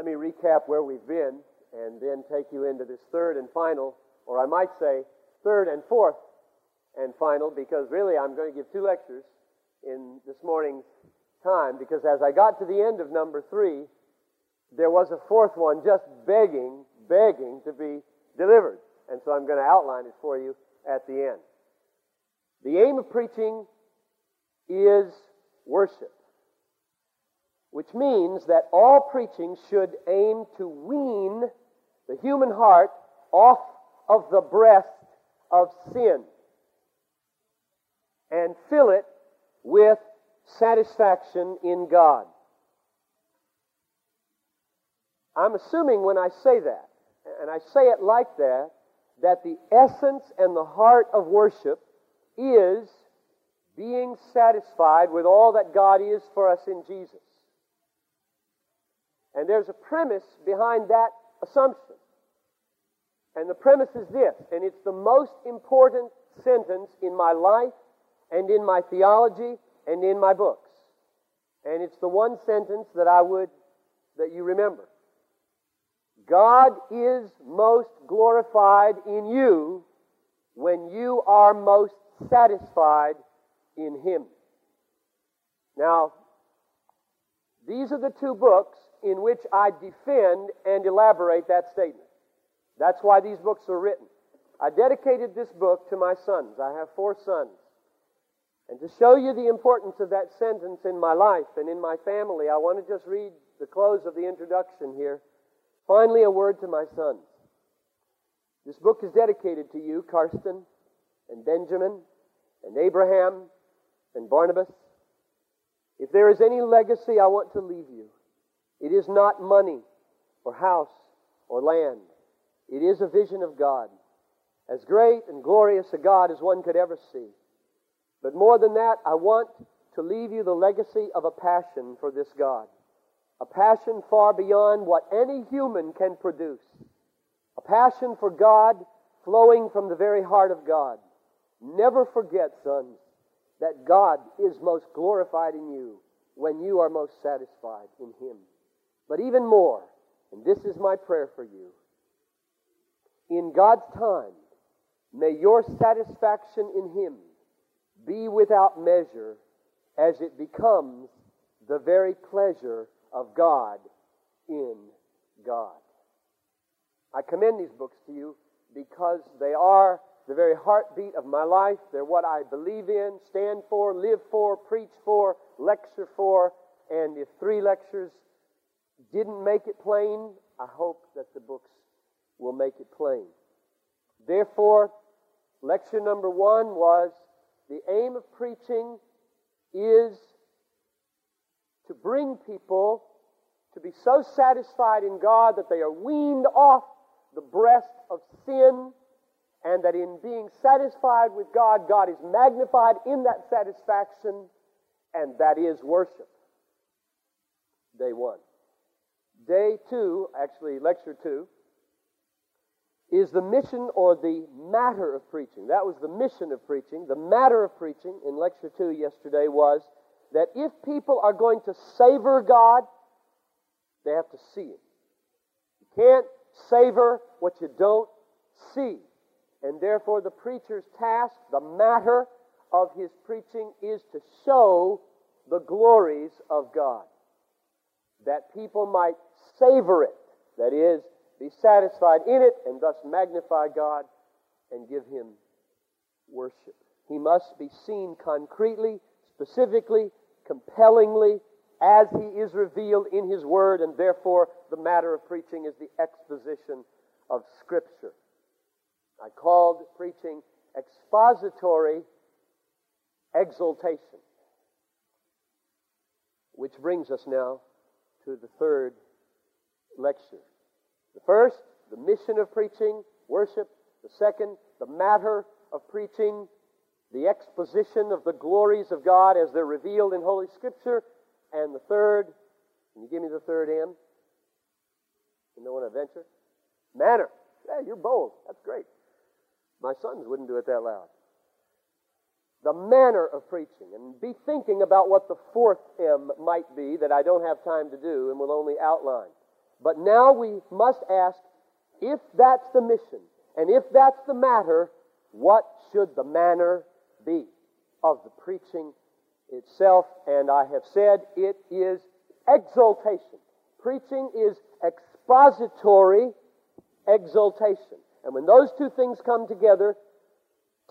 let 0.00 0.06
me 0.06 0.12
recap 0.16 0.60
where 0.64 0.82
we've 0.82 1.06
been 1.06 1.40
and 1.76 2.00
then 2.00 2.24
take 2.32 2.46
you 2.50 2.64
into 2.64 2.86
this 2.86 3.00
third 3.12 3.36
and 3.36 3.46
final, 3.52 3.96
or 4.24 4.42
I 4.42 4.46
might 4.46 4.70
say 4.80 5.02
third 5.44 5.68
and 5.68 5.82
fourth 5.90 6.16
and 6.96 7.12
final, 7.20 7.52
because 7.54 7.86
really 7.90 8.16
I'm 8.16 8.34
going 8.34 8.50
to 8.50 8.56
give 8.56 8.64
two 8.72 8.82
lectures 8.82 9.24
in 9.84 10.18
this 10.26 10.36
morning's 10.42 10.84
time, 11.44 11.78
because 11.78 12.00
as 12.08 12.22
I 12.24 12.32
got 12.32 12.58
to 12.60 12.64
the 12.64 12.80
end 12.80 13.02
of 13.02 13.12
number 13.12 13.44
three, 13.50 13.84
there 14.74 14.88
was 14.88 15.10
a 15.12 15.20
fourth 15.28 15.52
one 15.56 15.82
just 15.84 16.04
begging, 16.26 16.82
begging 17.06 17.60
to 17.66 17.72
be 17.74 18.00
delivered. 18.38 18.78
And 19.12 19.20
so 19.26 19.32
I'm 19.32 19.46
going 19.46 19.58
to 19.58 19.68
outline 19.68 20.06
it 20.06 20.14
for 20.22 20.38
you 20.38 20.56
at 20.88 21.06
the 21.06 21.28
end. 21.36 21.40
The 22.64 22.80
aim 22.80 22.96
of 22.96 23.10
preaching 23.10 23.66
is 24.66 25.12
worship, 25.66 26.12
which 27.70 27.92
means 27.94 28.46
that 28.46 28.64
all 28.72 29.00
preaching 29.12 29.56
should 29.68 29.90
aim 30.08 30.44
to 30.56 30.68
wean 30.68 31.48
the 32.08 32.16
human 32.20 32.50
heart 32.50 32.90
off 33.32 33.60
of 34.08 34.24
the 34.30 34.40
breast 34.40 34.88
of 35.50 35.68
sin 35.92 36.24
and 38.30 38.54
fill 38.68 38.90
it 38.90 39.04
with 39.62 39.98
satisfaction 40.58 41.58
in 41.62 41.88
God. 41.90 42.26
I'm 45.36 45.54
assuming 45.54 46.02
when 46.02 46.18
I 46.18 46.28
say 46.42 46.60
that, 46.60 46.88
and 47.40 47.50
I 47.50 47.58
say 47.72 47.82
it 47.82 48.02
like 48.02 48.36
that, 48.38 48.70
that 49.22 49.44
the 49.44 49.56
essence 49.70 50.24
and 50.38 50.56
the 50.56 50.64
heart 50.64 51.06
of 51.12 51.26
worship 51.26 51.78
is 52.36 52.88
being 53.76 54.16
satisfied 54.32 55.10
with 55.10 55.24
all 55.24 55.52
that 55.52 55.72
God 55.72 56.00
is 56.02 56.22
for 56.34 56.50
us 56.50 56.60
in 56.66 56.82
Jesus. 56.86 57.20
And 59.34 59.48
there's 59.48 59.68
a 59.68 59.72
premise 59.72 60.24
behind 60.44 60.90
that 60.90 61.10
assumption. 61.42 61.96
And 63.36 63.48
the 63.48 63.54
premise 63.54 63.90
is 63.94 64.08
this, 64.08 64.34
and 64.50 64.64
it's 64.64 64.80
the 64.84 64.92
most 64.92 65.32
important 65.46 66.10
sentence 66.42 66.90
in 67.02 67.16
my 67.16 67.32
life 67.32 67.72
and 68.30 68.50
in 68.50 68.64
my 68.66 68.80
theology 68.90 69.54
and 69.86 70.02
in 70.02 70.18
my 70.18 70.32
books. 70.34 70.68
And 71.64 71.82
it's 71.82 71.98
the 72.00 72.08
one 72.08 72.36
sentence 72.44 72.88
that 72.94 73.06
I 73.06 73.22
would 73.22 73.50
that 74.18 74.32
you 74.34 74.42
remember. 74.42 74.88
God 76.28 76.72
is 76.90 77.30
most 77.46 77.88
glorified 78.06 78.94
in 79.06 79.26
you 79.26 79.84
when 80.54 80.90
you 80.90 81.22
are 81.26 81.54
most 81.54 81.94
satisfied 82.28 83.14
in 83.76 84.00
Him. 84.04 84.26
Now, 85.76 86.12
these 87.66 87.92
are 87.92 88.00
the 88.00 88.12
two 88.20 88.34
books 88.34 88.78
in 89.02 89.22
which 89.22 89.40
I 89.52 89.70
defend 89.70 90.50
and 90.64 90.84
elaborate 90.84 91.48
that 91.48 91.70
statement. 91.72 92.08
That's 92.78 93.00
why 93.02 93.20
these 93.20 93.38
books 93.38 93.68
are 93.68 93.78
written. 93.78 94.06
I 94.60 94.70
dedicated 94.70 95.34
this 95.34 95.48
book 95.58 95.88
to 95.90 95.96
my 95.96 96.14
sons. 96.26 96.58
I 96.62 96.72
have 96.78 96.88
four 96.94 97.16
sons. 97.24 97.50
And 98.68 98.78
to 98.80 98.88
show 98.98 99.16
you 99.16 99.34
the 99.34 99.48
importance 99.48 99.96
of 100.00 100.10
that 100.10 100.30
sentence 100.38 100.80
in 100.84 101.00
my 101.00 101.12
life 101.12 101.48
and 101.56 101.68
in 101.68 101.80
my 101.80 101.96
family, 102.04 102.46
I 102.48 102.56
want 102.56 102.78
to 102.78 102.92
just 102.92 103.06
read 103.06 103.32
the 103.58 103.66
close 103.66 104.06
of 104.06 104.14
the 104.14 104.28
introduction 104.28 104.94
here. 104.96 105.20
Finally, 105.86 106.22
a 106.22 106.30
word 106.30 106.60
to 106.60 106.68
my 106.68 106.84
sons. 106.94 107.20
This 108.64 108.76
book 108.76 109.00
is 109.02 109.10
dedicated 109.12 109.72
to 109.72 109.78
you, 109.78 110.04
Karsten, 110.08 110.62
and 111.30 111.44
Benjamin, 111.44 112.00
and 112.62 112.76
Abraham, 112.76 113.48
and 114.14 114.28
Barnabas. 114.28 114.68
If 115.98 116.12
there 116.12 116.30
is 116.30 116.40
any 116.40 116.60
legacy 116.60 117.18
I 117.20 117.26
want 117.26 117.52
to 117.54 117.60
leave 117.60 117.88
you, 117.90 118.06
it 118.80 118.92
is 118.92 119.08
not 119.08 119.42
money 119.42 119.80
or 120.44 120.54
house 120.54 120.88
or 121.48 121.62
land. 121.62 122.00
It 122.68 122.82
is 122.82 123.00
a 123.00 123.08
vision 123.08 123.42
of 123.42 123.58
God, 123.58 123.88
as 124.72 124.84
great 124.84 125.22
and 125.28 125.42
glorious 125.42 125.86
a 125.92 125.98
God 125.98 126.30
as 126.30 126.40
one 126.40 126.62
could 126.62 126.76
ever 126.76 126.98
see. 127.12 127.26
But 128.22 128.34
more 128.34 128.58
than 128.58 128.74
that, 128.74 128.96
I 129.04 129.14
want 129.14 129.48
to 129.94 130.02
leave 130.02 130.32
you 130.32 130.44
the 130.44 130.52
legacy 130.52 131.08
of 131.14 131.24
a 131.24 131.30
passion 131.30 131.96
for 131.98 132.10
this 132.10 132.28
God. 132.38 132.66
A 133.40 133.46
passion 133.46 134.02
far 134.08 134.32
beyond 134.32 134.86
what 134.86 135.04
any 135.12 135.44
human 135.50 135.92
can 135.92 136.16
produce. 136.20 136.60
A 137.58 137.62
passion 137.62 138.14
for 138.20 138.30
God 138.30 138.76
flowing 139.24 139.68
from 139.72 139.88
the 139.88 139.96
very 139.96 140.22
heart 140.22 140.50
of 140.50 140.66
God. 140.66 140.98
Never 141.60 142.04
forget, 142.04 142.50
sons, 142.62 142.96
that 143.60 143.84
God 143.86 144.20
is 144.38 144.56
most 144.62 144.84
glorified 144.94 145.54
in 145.54 145.70
you 145.70 146.00
when 146.34 146.60
you 146.60 146.80
are 146.80 146.88
most 146.88 147.12
satisfied 147.22 147.88
in 147.98 148.12
Him. 148.20 148.36
But 149.10 149.18
even 149.18 149.44
more, 149.44 149.82
and 150.32 150.44
this 150.44 150.58
is 150.64 150.76
my 150.78 150.94
prayer 150.94 151.28
for 151.34 151.42
you, 151.42 151.72
in 153.28 153.52
God's 153.54 153.82
time, 153.92 154.32
may 155.12 155.36
your 155.38 155.64
satisfaction 155.80 156.72
in 156.76 156.90
Him 156.94 157.14
be 158.06 158.28
without 158.28 158.80
measure 158.80 159.36
as 159.98 160.20
it 160.20 160.38
becomes 160.38 161.08
the 161.68 161.80
very 161.80 162.14
pleasure 162.30 162.86
of 163.12 163.34
God 163.36 163.80
in 164.48 164.76
God. 165.44 165.72
I 167.12 167.22
commend 167.28 167.58
these 167.58 167.76
books 167.76 167.96
to 168.06 168.12
you 168.12 168.36
because 168.72 169.20
they 169.40 169.52
are 169.52 170.00
the 170.28 170.34
very 170.34 170.54
heartbeat 170.54 171.16
of 171.16 171.26
my 171.26 171.42
life. 171.42 171.78
They're 171.92 172.04
what 172.04 172.24
I 172.24 172.42
believe 172.48 172.88
in, 172.88 173.18
stand 173.28 173.62
for, 173.68 173.92
live 173.92 174.20
for, 174.30 174.56
preach 174.56 174.90
for, 175.04 175.36
lecture 175.58 176.08
for. 176.14 176.52
And 176.88 177.18
if 177.18 177.26
three 177.40 177.60
lectures 177.60 178.12
didn't 179.12 179.44
make 179.44 179.66
it 179.66 179.76
plain, 179.82 180.30
I 180.58 180.66
hope 180.68 181.02
that 181.16 181.26
the 181.34 181.40
books 181.40 181.70
will 182.38 182.52
make 182.52 182.74
it 182.80 182.86
plain. 182.96 183.24
Therefore, 184.26 184.90
lecture 185.62 186.00
number 186.00 186.30
one 186.30 186.74
was 186.74 187.10
the 187.68 187.80
aim 187.90 188.16
of 188.16 188.30
preaching 188.32 188.98
is 189.72 190.16
to 191.86 191.94
bring 191.94 192.36
people 192.46 193.04
to 193.74 193.80
be 193.80 193.90
so 194.04 194.24
satisfied 194.36 195.04
in 195.04 195.18
God 195.20 195.54
that 195.56 195.68
they 195.70 195.80
are 195.80 195.92
weaned 195.92 196.46
off 196.46 196.84
the 197.34 197.40
breast 197.40 197.86
of 198.10 198.20
sin, 198.44 198.92
and 199.64 199.84
that 199.84 199.94
in 199.94 200.18
being 200.22 200.48
satisfied 200.62 201.28
with 201.30 201.46
God, 201.54 201.86
God 201.88 202.08
is 202.08 202.16
magnified 202.24 202.96
in 203.06 203.22
that 203.24 203.46
satisfaction, 203.48 204.46
and 205.14 205.34
that 205.38 205.58
is 205.58 205.82
worship. 205.84 206.28
Day 207.98 208.12
one. 208.12 208.38
Day 209.50 209.78
two, 209.90 210.28
actually, 210.40 210.78
lecture 210.78 211.16
two, 211.20 211.48
is 213.10 213.32
the 213.32 213.42
mission 213.42 213.90
or 213.96 214.14
the 214.14 214.46
matter 214.56 215.12
of 215.12 215.28
preaching. 215.28 215.66
That 215.66 215.84
was 215.84 215.96
the 216.00 216.06
mission 216.06 216.52
of 216.52 216.64
preaching. 216.64 217.06
The 217.08 217.16
matter 217.16 217.64
of 217.64 217.76
preaching 217.76 218.20
in 218.24 218.38
lecture 218.38 218.70
two 218.78 218.92
yesterday 218.92 219.48
was 219.48 219.80
that 220.32 220.46
if 220.54 220.70
people 220.84 221.20
are 221.24 221.32
going 221.32 221.58
to 221.64 221.74
savor 221.98 222.42
God, 222.46 222.84
they 224.04 224.12
have 224.12 224.30
to 224.30 224.38
see 224.54 224.70
Him. 224.70 224.78
You 225.80 225.86
can't 225.96 226.26
savor 226.68 227.20
what 227.40 227.54
you 227.60 227.70
don't 227.76 228.08
see. 228.72 228.98
And 229.64 229.80
therefore, 229.80 230.20
the 230.20 230.30
preacher's 230.30 230.84
task, 230.96 231.34
the 231.50 231.60
matter 231.60 232.26
of 232.72 232.90
his 232.96 233.10
preaching, 233.26 233.72
is 233.82 234.00
to 234.12 234.20
show 234.44 235.00
the 235.50 235.58
glories 235.58 236.30
of 236.48 236.72
God. 236.72 237.02
That 238.24 238.54
people 238.54 238.86
might 238.86 239.16
savor 239.60 240.04
it. 240.04 240.16
That 240.58 240.72
is, 240.72 241.02
be 241.38 241.48
satisfied 241.62 242.20
in 242.26 242.42
it 242.42 242.54
and 242.66 242.80
thus 242.80 242.96
magnify 243.04 243.68
God 243.74 244.04
and 244.72 244.88
give 244.88 245.04
Him 245.06 245.28
worship. 246.30 246.74
He 247.08 247.18
must 247.18 247.58
be 247.58 247.68
seen 247.86 248.16
concretely, 248.22 248.98
specifically, 249.34 250.08
compellingly, 250.46 251.38
as 251.82 252.08
He 252.12 252.38
is 252.40 252.52
revealed 252.54 253.06
in 253.12 253.30
His 253.30 253.44
Word, 253.44 253.80
and 253.80 253.96
therefore 253.96 254.48
the 254.70 254.76
matter 254.76 255.14
of 255.14 255.26
preaching 255.26 255.66
is 255.66 255.74
the 255.78 255.88
exposition 256.02 256.84
of 257.30 257.42
Scripture. 257.60 258.12
I 259.22 259.28
called 259.28 259.82
preaching 259.96 260.40
expository 260.76 262.02
exaltation. 263.34 264.20
Which 266.52 266.72
brings 266.80 267.10
us 267.10 267.24
now 267.26 267.60
to 268.24 268.36
the 268.36 268.48
third 268.58 268.94
lecture. 269.98 270.42
The 271.14 271.20
first, 271.26 271.56
the 271.90 271.96
mission 271.96 272.38
of 272.38 272.52
preaching, 272.52 273.02
worship. 273.28 273.68
The 274.02 274.10
second, 274.18 274.56
the 274.78 274.86
matter 274.86 275.44
of 275.72 275.86
preaching, 275.88 276.46
the 277.12 277.26
exposition 277.26 278.10
of 278.12 278.24
the 278.24 278.32
glories 278.32 278.92
of 278.92 279.04
God 279.04 279.36
as 279.36 279.52
they're 279.52 279.66
revealed 279.66 280.14
in 280.14 280.22
Holy 280.22 280.46
Scripture. 280.54 281.02
And 281.52 281.74
the 281.74 281.80
third, 281.88 282.26
can 282.94 283.02
you 283.02 283.08
give 283.10 283.22
me 283.22 283.28
the 283.28 283.40
third 283.40 283.68
M? 283.68 283.94
You 285.56 285.64
know 285.64 285.72
what 285.72 285.84
I 285.84 285.92
venture? 285.92 286.24
Manner. 286.96 287.28
Hey, 287.66 287.86
you're 287.86 287.96
bold. 287.96 288.32
That's 288.46 288.60
great. 288.64 288.86
My 289.82 289.92
sons 290.00 290.24
wouldn't 290.26 290.48
do 290.48 290.56
it 290.56 290.66
that 290.66 290.80
loud. 290.80 291.08
The 292.62 292.72
manner 292.72 293.26
of 293.26 293.48
preaching. 293.48 293.92
And 293.94 294.20
be 294.20 294.32
thinking 294.46 294.82
about 294.82 295.08
what 295.08 295.28
the 295.28 295.36
fourth 295.52 295.80
M 295.98 296.30
might 296.38 296.76
be 296.76 296.96
that 297.00 297.12
I 297.12 297.22
don't 297.22 297.44
have 297.44 297.62
time 297.64 297.90
to 297.90 297.96
do 297.96 298.30
and 298.30 298.38
will 298.38 298.52
only 298.52 298.74
outline. 298.82 299.30
But 299.82 299.98
now 299.98 300.32
we 300.32 300.60
must 300.70 301.00
ask 301.10 301.38
if 302.00 302.20
that's 302.36 302.66
the 302.72 302.82
mission 302.82 303.20
and 303.56 303.70
if 303.70 303.84
that's 303.92 304.20
the 304.26 304.34
matter, 304.34 304.90
what 305.32 305.64
should 305.92 306.14
the 306.16 306.24
manner 306.24 306.84
be 307.26 307.44
of 308.02 308.20
the 308.24 308.30
preaching 308.42 308.92
itself? 309.50 310.06
And 310.26 310.50
I 310.50 310.64
have 310.72 310.82
said 310.92 311.20
it 311.36 311.56
is 311.70 312.00
exaltation. 312.48 313.38
Preaching 313.82 314.30
is 314.36 314.56
expository 314.84 316.30
exaltation. 317.08 317.98
And 318.24 318.34
when 318.34 318.46
those 318.46 318.70
two 318.78 318.90
things 318.94 319.18
come 319.24 319.48
together, 319.48 319.94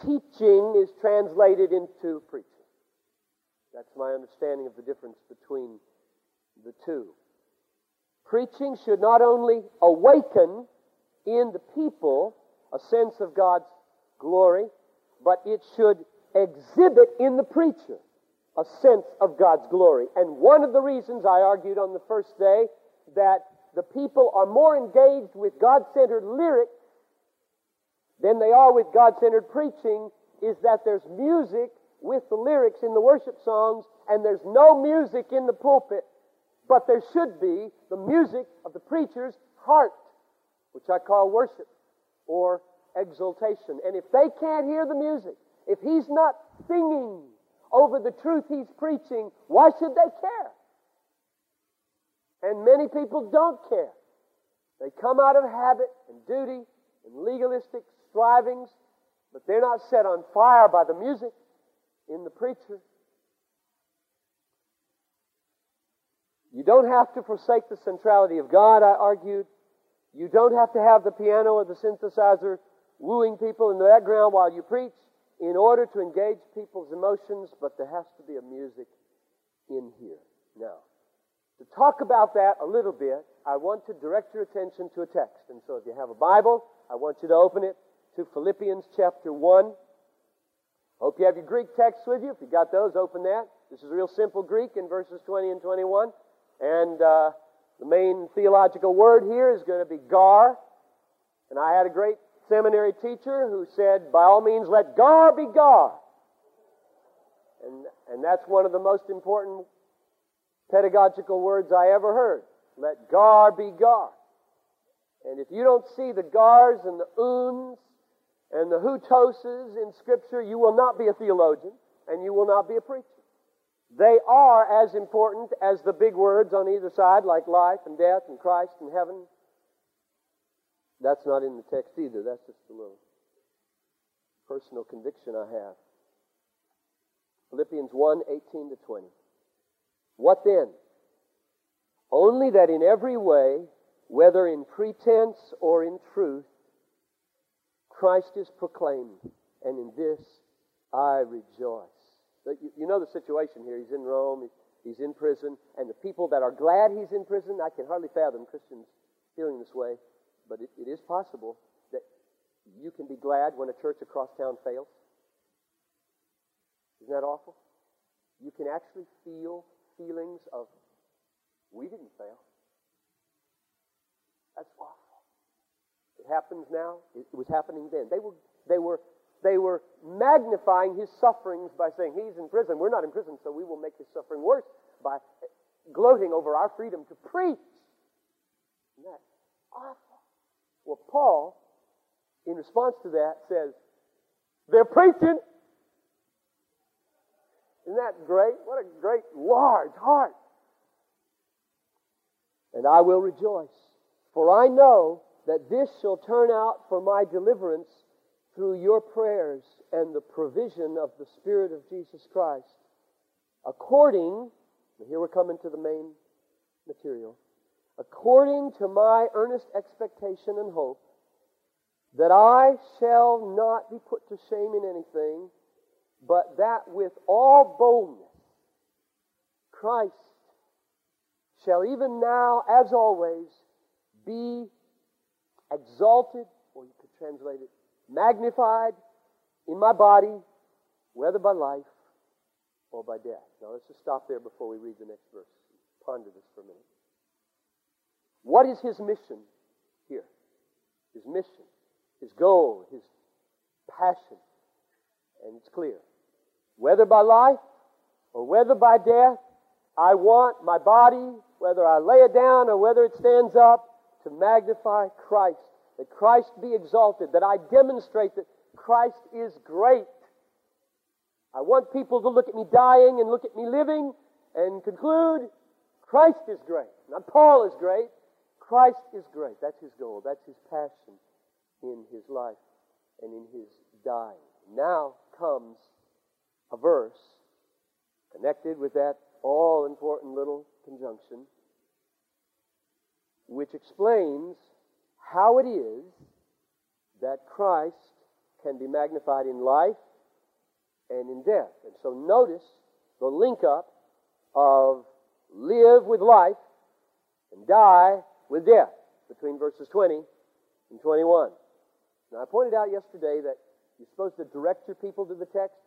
teaching 0.02 0.76
is 0.78 0.90
translated 1.00 1.72
into 1.72 2.22
preaching. 2.30 2.46
That's 3.74 3.92
my 3.96 4.12
understanding 4.12 4.66
of 4.66 4.76
the 4.76 4.82
difference 4.82 5.18
between 5.30 5.80
the 6.66 6.74
two. 6.86 7.08
Preaching 8.30 8.78
should 8.86 9.02
not 9.02 9.22
only 9.22 9.64
awaken 9.82 10.68
in 11.26 11.52
the 11.52 11.62
people 11.74 12.36
a 12.72 12.78
sense 12.78 13.16
of 13.20 13.34
God's 13.34 13.66
glory, 14.20 14.68
but 15.24 15.42
it 15.46 15.62
should 15.76 15.98
exhibit 16.36 17.10
in 17.20 17.38
the 17.38 17.44
preacher 17.44 17.98
a 18.56 18.64
sense 18.82 19.06
of 19.20 19.38
God's 19.40 19.66
glory. 19.72 20.06
And 20.16 20.38
one 20.38 20.64
of 20.64 20.74
the 20.74 20.82
reasons 20.82 21.26
I 21.26 21.42
argued 21.42 21.80
on 21.80 21.94
the 21.94 22.02
first 22.08 22.38
day 22.38 22.68
that 23.16 23.40
the 23.76 23.84
people 23.84 24.32
are 24.36 24.46
more 24.46 24.78
engaged 24.78 25.34
with 25.34 25.54
God 25.60 25.82
centered 25.94 26.24
lyrics 26.24 26.72
than 28.22 28.38
they 28.40 28.52
are 28.52 28.74
with 28.74 28.88
God 28.94 29.14
centered 29.20 29.50
preaching 29.50 30.10
is 30.42 30.58
that 30.62 30.82
there's 30.86 31.02
music 31.10 31.72
with 32.02 32.24
the 32.30 32.36
lyrics 32.36 32.80
in 32.84 32.94
the 32.94 33.02
worship 33.02 33.38
songs, 33.44 33.86
and 34.08 34.24
there's 34.24 34.44
no 34.46 34.82
music 34.82 35.28
in 35.32 35.46
the 35.46 35.54
pulpit, 35.54 36.06
but 36.70 36.86
there 36.86 37.02
should 37.12 37.42
be 37.42 37.68
the 37.90 37.98
music 37.98 38.46
of 38.64 38.74
the 38.74 38.80
preacher's 38.80 39.34
heart, 39.58 39.92
which 40.72 40.86
I 40.90 41.00
call 41.00 41.32
worship 41.32 41.68
or 42.28 42.62
exaltation. 42.96 43.82
And 43.84 43.96
if 43.98 44.06
they 44.14 44.30
can't 44.40 44.68
hear 44.68 44.86
the 44.86 44.96
music, 44.96 45.34
if 45.68 45.80
he's 45.82 46.08
not 46.08 46.36
singing 46.68 47.24
over 47.74 48.00
the 48.00 48.14
truth 48.22 48.46
he's 48.48 48.70
preaching, 48.78 49.32
why 49.48 49.72
should 49.80 49.92
they 49.98 50.10
care? 50.22 50.52
And 52.42 52.64
many 52.64 52.88
people 52.88 53.30
don't 53.30 53.60
care. 53.68 53.92
They 54.80 54.90
come 55.02 55.20
out 55.20 55.36
of 55.36 55.44
habit 55.44 55.90
and 56.08 56.26
duty 56.26 56.64
and 57.06 57.26
legalistic 57.26 57.82
strivings, 58.10 58.70
but 59.34 59.42
they're 59.46 59.60
not 59.60 59.82
set 59.90 60.06
on 60.06 60.24
fire 60.34 60.70
by 60.70 60.84
the 60.88 60.94
music 60.94 61.34
in 62.08 62.24
the 62.24 62.30
preacher. 62.30 62.80
You 66.52 66.64
don't 66.64 66.88
have 66.88 67.14
to 67.14 67.22
forsake 67.22 67.70
the 67.70 67.78
centrality 67.78 68.38
of 68.38 68.52
God, 68.52 68.82
I 68.82 68.98
argued. 68.98 69.46
You 70.14 70.28
don't 70.28 70.54
have 70.56 70.74
to 70.74 70.82
have 70.82 71.04
the 71.04 71.12
piano 71.12 71.54
or 71.54 71.66
the 71.66 71.76
synthesizer 71.76 72.58
wooing 72.98 73.38
people 73.38 73.70
in 73.72 73.78
the 73.78 73.86
background 73.86 74.34
while 74.34 74.52
you 74.52 74.64
preach 74.64 74.94
in 75.40 75.56
order 75.56 75.86
to 75.86 76.02
engage 76.02 76.40
people's 76.54 76.92
emotions, 76.92 77.50
but 77.62 77.78
there 77.78 77.88
has 77.88 78.06
to 78.18 78.24
be 78.28 78.36
a 78.38 78.42
music 78.42 78.88
in 79.70 79.92
here. 80.00 80.20
Now, 80.60 80.84
to 81.60 81.66
talk 81.76 82.02
about 82.02 82.34
that 82.34 82.56
a 82.62 82.66
little 82.66 82.92
bit, 82.92 83.24
I 83.46 83.56
want 83.58 83.86
to 83.88 83.94
direct 83.94 84.34
your 84.34 84.44
attention 84.44 84.90
to 84.96 85.02
a 85.02 85.08
text. 85.08 85.48
And 85.50 85.62
so 85.68 85.78
if 85.78 85.86
you 85.86 85.94
have 85.98 86.10
a 86.10 86.18
Bible, 86.18 86.66
I 86.90 86.96
want 86.96 87.18
you 87.22 87.28
to 87.30 87.36
open 87.36 87.64
it 87.64 87.78
to 88.16 88.28
Philippians 88.34 88.86
chapter 88.98 89.32
1. 89.32 89.72
Hope 91.00 91.16
you 91.20 91.26
have 91.26 91.36
your 91.36 91.46
Greek 91.46 91.68
text 91.78 92.02
with 92.08 92.24
you. 92.24 92.32
If 92.32 92.38
you 92.42 92.48
got 92.52 92.72
those, 92.72 92.96
open 92.96 93.24
that. 93.24 93.48
This 93.72 93.80
is 93.80 93.86
real 93.88 94.08
simple 94.08 94.44
Greek 94.44 94.72
in 94.76 94.90
verses 94.90 95.22
20 95.26 95.52
and 95.52 95.62
21. 95.62 96.12
And 96.62 97.02
uh, 97.02 97.32
the 97.80 97.86
main 97.86 98.28
theological 98.36 98.94
word 98.94 99.24
here 99.24 99.54
is 99.54 99.64
going 99.64 99.80
to 99.80 99.90
be 99.90 100.02
gar. 100.10 100.58
And 101.50 101.58
I 101.58 101.76
had 101.76 101.86
a 101.86 101.90
great 101.90 102.16
seminary 102.48 102.94
teacher 102.94 103.48
who 103.50 103.66
said, 103.76 104.12
by 104.12 104.24
all 104.24 104.42
means, 104.42 104.68
let 104.68 104.98
gar 104.98 105.36
be 105.36 105.46
gar. 105.54 105.94
And, 107.66 107.86
and 108.12 108.24
that's 108.24 108.44
one 108.48 108.66
of 108.66 108.72
the 108.72 108.80
most 108.80 109.04
important 109.10 109.66
pedagogical 110.72 111.42
words 111.42 111.72
I 111.72 111.94
ever 111.94 112.14
heard. 112.14 112.42
Let 112.78 113.10
gar 113.12 113.52
be 113.52 113.72
gar. 113.78 114.10
And 115.26 115.40
if 115.40 115.48
you 115.52 115.64
don't 115.64 115.86
see 115.96 116.12
the 116.12 116.24
gars 116.24 116.80
and 116.86 117.00
the 117.00 117.22
uns 117.22 117.78
and 118.52 118.72
the 118.72 118.80
hutoses 118.80 119.76
in 119.76 119.92
Scripture, 120.00 120.42
you 120.42 120.58
will 120.58 120.76
not 120.76 120.98
be 120.98 121.08
a 121.08 121.14
theologian 121.14 121.74
and 122.08 122.24
you 122.24 122.34
will 122.34 122.48
not 122.48 122.68
be 122.68 122.76
a 122.76 122.82
preacher. 122.82 123.06
They 123.98 124.18
are 124.28 124.84
as 124.84 124.94
important 124.94 125.52
as 125.62 125.82
the 125.82 125.94
big 125.94 126.14
words 126.14 126.54
on 126.54 126.70
either 126.70 126.92
side, 126.96 127.26
like 127.26 127.48
life 127.48 127.80
and 127.86 127.98
death 127.98 128.24
and 128.30 128.40
Christ 128.40 128.74
and 128.82 128.92
heaven. 128.94 129.26
That's 131.02 131.26
not 131.26 131.44
in 131.44 131.58
the 131.58 131.64
text 131.64 131.94
either. 131.98 132.22
That's 132.24 132.46
just 132.46 132.60
a 132.70 132.74
little 132.74 132.98
personal 134.48 134.84
conviction 134.84 135.34
I 135.36 135.46
have. 135.52 135.76
Philippians 137.50 137.90
1 137.92 138.22
18 138.30 138.70
to 138.70 138.76
20. 138.86 139.08
What 140.18 140.44
then? 140.44 140.70
Only 142.12 142.52
that 142.52 142.70
in 142.70 142.84
every 142.84 143.18
way, 143.18 143.66
whether 144.08 144.48
in 144.48 144.66
pretense 144.66 145.38
or 145.62 145.84
in 145.84 146.00
truth, 146.14 146.46
Christ 147.90 148.32
is 148.36 148.50
proclaimed, 148.58 149.20
and 149.64 149.78
in 149.78 149.92
this 149.96 150.20
I 150.94 151.24
rejoice. 151.26 151.99
You 152.78 152.88
know 152.88 153.00
the 153.00 153.12
situation 153.12 153.64
here. 153.64 153.78
He's 153.78 153.94
in 153.94 154.02
Rome, 154.02 154.50
he's 154.84 155.00
in 155.00 155.14
prison, 155.14 155.58
and 155.78 155.90
the 155.90 155.94
people 155.94 156.28
that 156.30 156.42
are 156.42 156.52
glad 156.52 156.92
he's 156.92 157.12
in 157.12 157.26
prison, 157.26 157.60
I 157.62 157.70
can 157.70 157.86
hardly 157.86 158.10
fathom 158.14 158.46
Christians 158.50 158.86
feeling 159.36 159.60
this 159.60 159.74
way, 159.74 159.96
but 160.48 160.60
it, 160.62 160.70
it 160.78 160.90
is 160.90 161.00
possible 161.08 161.58
that 161.92 162.02
you 162.82 162.92
can 162.92 163.08
be 163.08 163.16
glad 163.16 163.54
when 163.56 163.70
a 163.70 163.78
church 163.82 163.98
across 164.02 164.30
town 164.38 164.58
fails. 164.64 164.88
Isn't 167.02 167.14
that 167.14 167.24
awful? 167.24 167.56
You 168.44 168.52
can 168.52 168.68
actually 168.68 169.06
feel 169.24 169.66
feelings 169.98 170.40
of, 170.52 170.68
we 171.72 171.86
didn't 171.86 172.12
fail. 172.18 172.40
That's 174.56 174.72
awful. 174.78 174.96
It 176.20 176.26
happens 176.28 176.68
now. 176.72 176.98
It 177.16 177.26
was 177.32 177.48
happening 177.48 177.90
then. 177.92 178.08
They 178.12 178.20
were, 178.20 178.36
they 178.68 178.78
were, 178.78 179.00
they 179.44 179.58
were 179.58 179.82
magnifying 180.06 180.96
his 180.96 181.10
sufferings 181.20 181.72
by 181.78 181.90
saying, 181.98 182.14
He's 182.16 182.38
in 182.38 182.50
prison. 182.50 182.78
We're 182.78 182.90
not 182.90 183.04
in 183.04 183.12
prison, 183.12 183.38
so 183.44 183.52
we 183.52 183.64
will 183.64 183.80
make 183.80 183.94
his 183.98 184.08
suffering 184.14 184.44
worse 184.44 184.64
by 185.04 185.18
gloating 185.94 186.32
over 186.34 186.56
our 186.56 186.72
freedom 186.76 187.06
to 187.10 187.16
preach. 187.16 187.60
Isn't 188.98 189.10
that 189.10 189.22
awful? 189.72 190.20
Well, 190.86 191.00
Paul, 191.10 191.58
in 192.46 192.56
response 192.56 192.96
to 193.04 193.10
that, 193.12 193.36
says, 193.48 193.74
They're 194.70 194.86
preaching. 194.86 195.40
Isn't 197.86 197.96
that 197.96 198.28
great? 198.28 198.54
What 198.66 198.84
a 198.84 199.02
great, 199.02 199.24
large 199.36 199.96
heart. 200.00 200.34
And 202.74 202.86
I 202.86 203.02
will 203.02 203.22
rejoice, 203.22 203.74
for 204.34 204.64
I 204.64 204.68
know 204.68 205.24
that 205.48 205.70
this 205.70 205.90
shall 206.02 206.18
turn 206.18 206.52
out 206.52 206.82
for 206.88 207.02
my 207.02 207.24
deliverance 207.30 207.90
through 208.60 208.82
your 208.84 209.00
prayers 209.00 209.64
and 209.94 210.14
the 210.14 210.20
provision 210.20 210.98
of 211.02 211.12
the 211.18 211.26
Spirit 211.38 211.72
of 211.72 211.80
Jesus 211.90 212.28
Christ, 212.34 212.76
according, 213.66 214.52
here 215.08 215.18
we're 215.18 215.30
coming 215.30 215.58
to 215.62 215.70
the 215.70 215.78
main 215.78 216.12
material, 216.86 217.38
according 217.98 218.74
to 218.78 218.90
my 218.90 219.28
earnest 219.34 219.68
expectation 219.78 220.56
and 220.58 220.74
hope, 220.74 221.00
that 222.18 222.34
I 222.34 222.76
shall 223.00 223.56
not 223.56 223.90
be 223.90 223.96
put 224.10 224.28
to 224.28 224.38
shame 224.50 224.74
in 224.76 224.84
anything, 224.84 225.48
but 226.28 226.58
that 226.58 226.82
with 226.88 227.14
all 227.30 227.78
boldness 227.80 228.28
Christ 229.72 230.12
shall 231.64 231.86
even 231.86 232.20
now, 232.20 232.64
as 232.70 232.92
always, 232.92 233.48
be 234.26 234.66
exalted, 235.72 236.46
or 236.74 236.84
you 236.84 236.92
could 237.00 237.10
translate 237.18 237.62
it, 237.62 237.70
magnified 238.12 238.94
in 239.68 239.80
my 239.80 239.94
body, 239.94 240.36
whether 241.14 241.40
by 241.40 241.52
life 241.52 241.86
or 242.92 243.04
by 243.04 243.18
death. 243.18 243.46
Now 243.62 243.72
let's 243.74 243.88
just 243.88 244.02
stop 244.02 244.28
there 244.28 244.40
before 244.40 244.68
we 244.68 244.78
read 244.78 244.96
the 245.00 245.06
next 245.06 245.26
verse. 245.34 245.46
Ponder 246.06 246.30
this 246.34 246.44
for 246.56 246.62
a 246.62 246.64
minute. 246.64 246.82
What 248.44 248.66
is 248.66 248.80
his 248.80 249.00
mission 249.00 249.44
here? 250.08 250.24
His 251.14 251.24
mission, 251.26 251.68
his 252.22 252.32
goal, 252.34 252.88
his 252.92 253.02
passion. 253.90 254.38
And 255.46 255.56
it's 255.58 255.70
clear. 255.70 255.96
Whether 256.78 257.06
by 257.06 257.22
life 257.22 257.60
or 258.34 258.48
whether 258.48 258.76
by 258.76 258.98
death, 258.98 259.38
I 259.98 260.16
want 260.16 260.64
my 260.64 260.78
body, 260.78 261.38
whether 261.60 261.86
I 261.86 262.00
lay 262.00 262.24
it 262.24 262.34
down 262.34 262.70
or 262.70 262.78
whether 262.78 263.04
it 263.04 263.16
stands 263.16 263.56
up, 263.56 263.86
to 264.24 264.30
magnify 264.32 265.08
Christ, 265.28 265.60
that 266.00 266.10
Christ 266.10 266.50
be 266.62 266.74
exalted, 266.74 267.30
that 267.34 267.44
I 267.44 267.58
demonstrate 267.70 268.34
that 268.36 268.48
Christ 268.76 269.20
is 269.36 269.52
great. 269.66 270.08
I 271.54 271.60
want 271.60 271.92
people 271.92 272.22
to 272.22 272.30
look 272.30 272.48
at 272.48 272.56
me 272.56 272.64
dying 272.72 273.20
and 273.20 273.30
look 273.30 273.44
at 273.44 273.56
me 273.56 273.68
living 273.68 274.14
and 274.56 274.82
conclude 274.84 275.50
Christ 276.02 276.48
is 276.48 276.60
great. 276.66 276.88
Not 277.10 277.28
Paul 277.28 277.68
is 277.68 277.74
great. 277.78 278.08
Christ 278.60 279.04
is 279.14 279.26
great. 279.34 279.56
That's 279.62 279.82
his 279.82 279.92
goal. 280.00 280.24
That's 280.24 280.46
his 280.48 280.56
passion 280.70 281.20
in 281.84 282.06
his 282.12 282.24
life 282.30 282.56
and 283.22 283.34
in 283.34 283.44
his 283.52 283.68
dying. 284.06 284.40
Now 284.74 285.16
comes 285.38 285.78
a 286.72 286.78
verse 286.78 287.20
connected 288.34 288.78
with 288.78 288.94
that 288.94 289.16
all 289.44 289.86
important 289.86 290.34
little 290.34 290.66
conjunction, 290.86 291.46
which 293.48 293.74
explains 293.74 294.56
how 295.32 295.60
it 295.60 295.68
is 295.68 296.04
that 297.22 297.40
Christ 297.50 297.96
can 298.64 298.78
be 298.78 298.88
magnified 298.88 299.46
in 299.46 299.60
life 299.60 300.00
and 301.10 301.30
in 301.30 301.44
death. 301.44 301.72
And 301.86 301.94
so 302.02 302.14
notice 302.14 302.64
the 303.20 303.28
link 303.28 303.60
up 303.64 303.88
of 304.56 305.06
live 305.54 306.06
with 306.06 306.22
life 306.22 306.60
and 307.54 307.68
die 307.68 308.18
with 308.50 308.66
death 308.66 308.94
between 309.28 309.60
verses 309.60 309.88
20 309.92 310.22
and 310.92 311.02
21. 311.02 311.52
Now, 312.32 312.42
I 312.42 312.46
pointed 312.50 312.74
out 312.74 312.92
yesterday 312.92 313.42
that 313.44 313.58
you're 313.98 314.08
supposed 314.12 314.38
to 314.38 314.46
direct 314.46 314.88
your 314.88 314.96
people 314.96 315.26
to 315.26 315.36
the 315.36 315.46
text. 315.46 315.78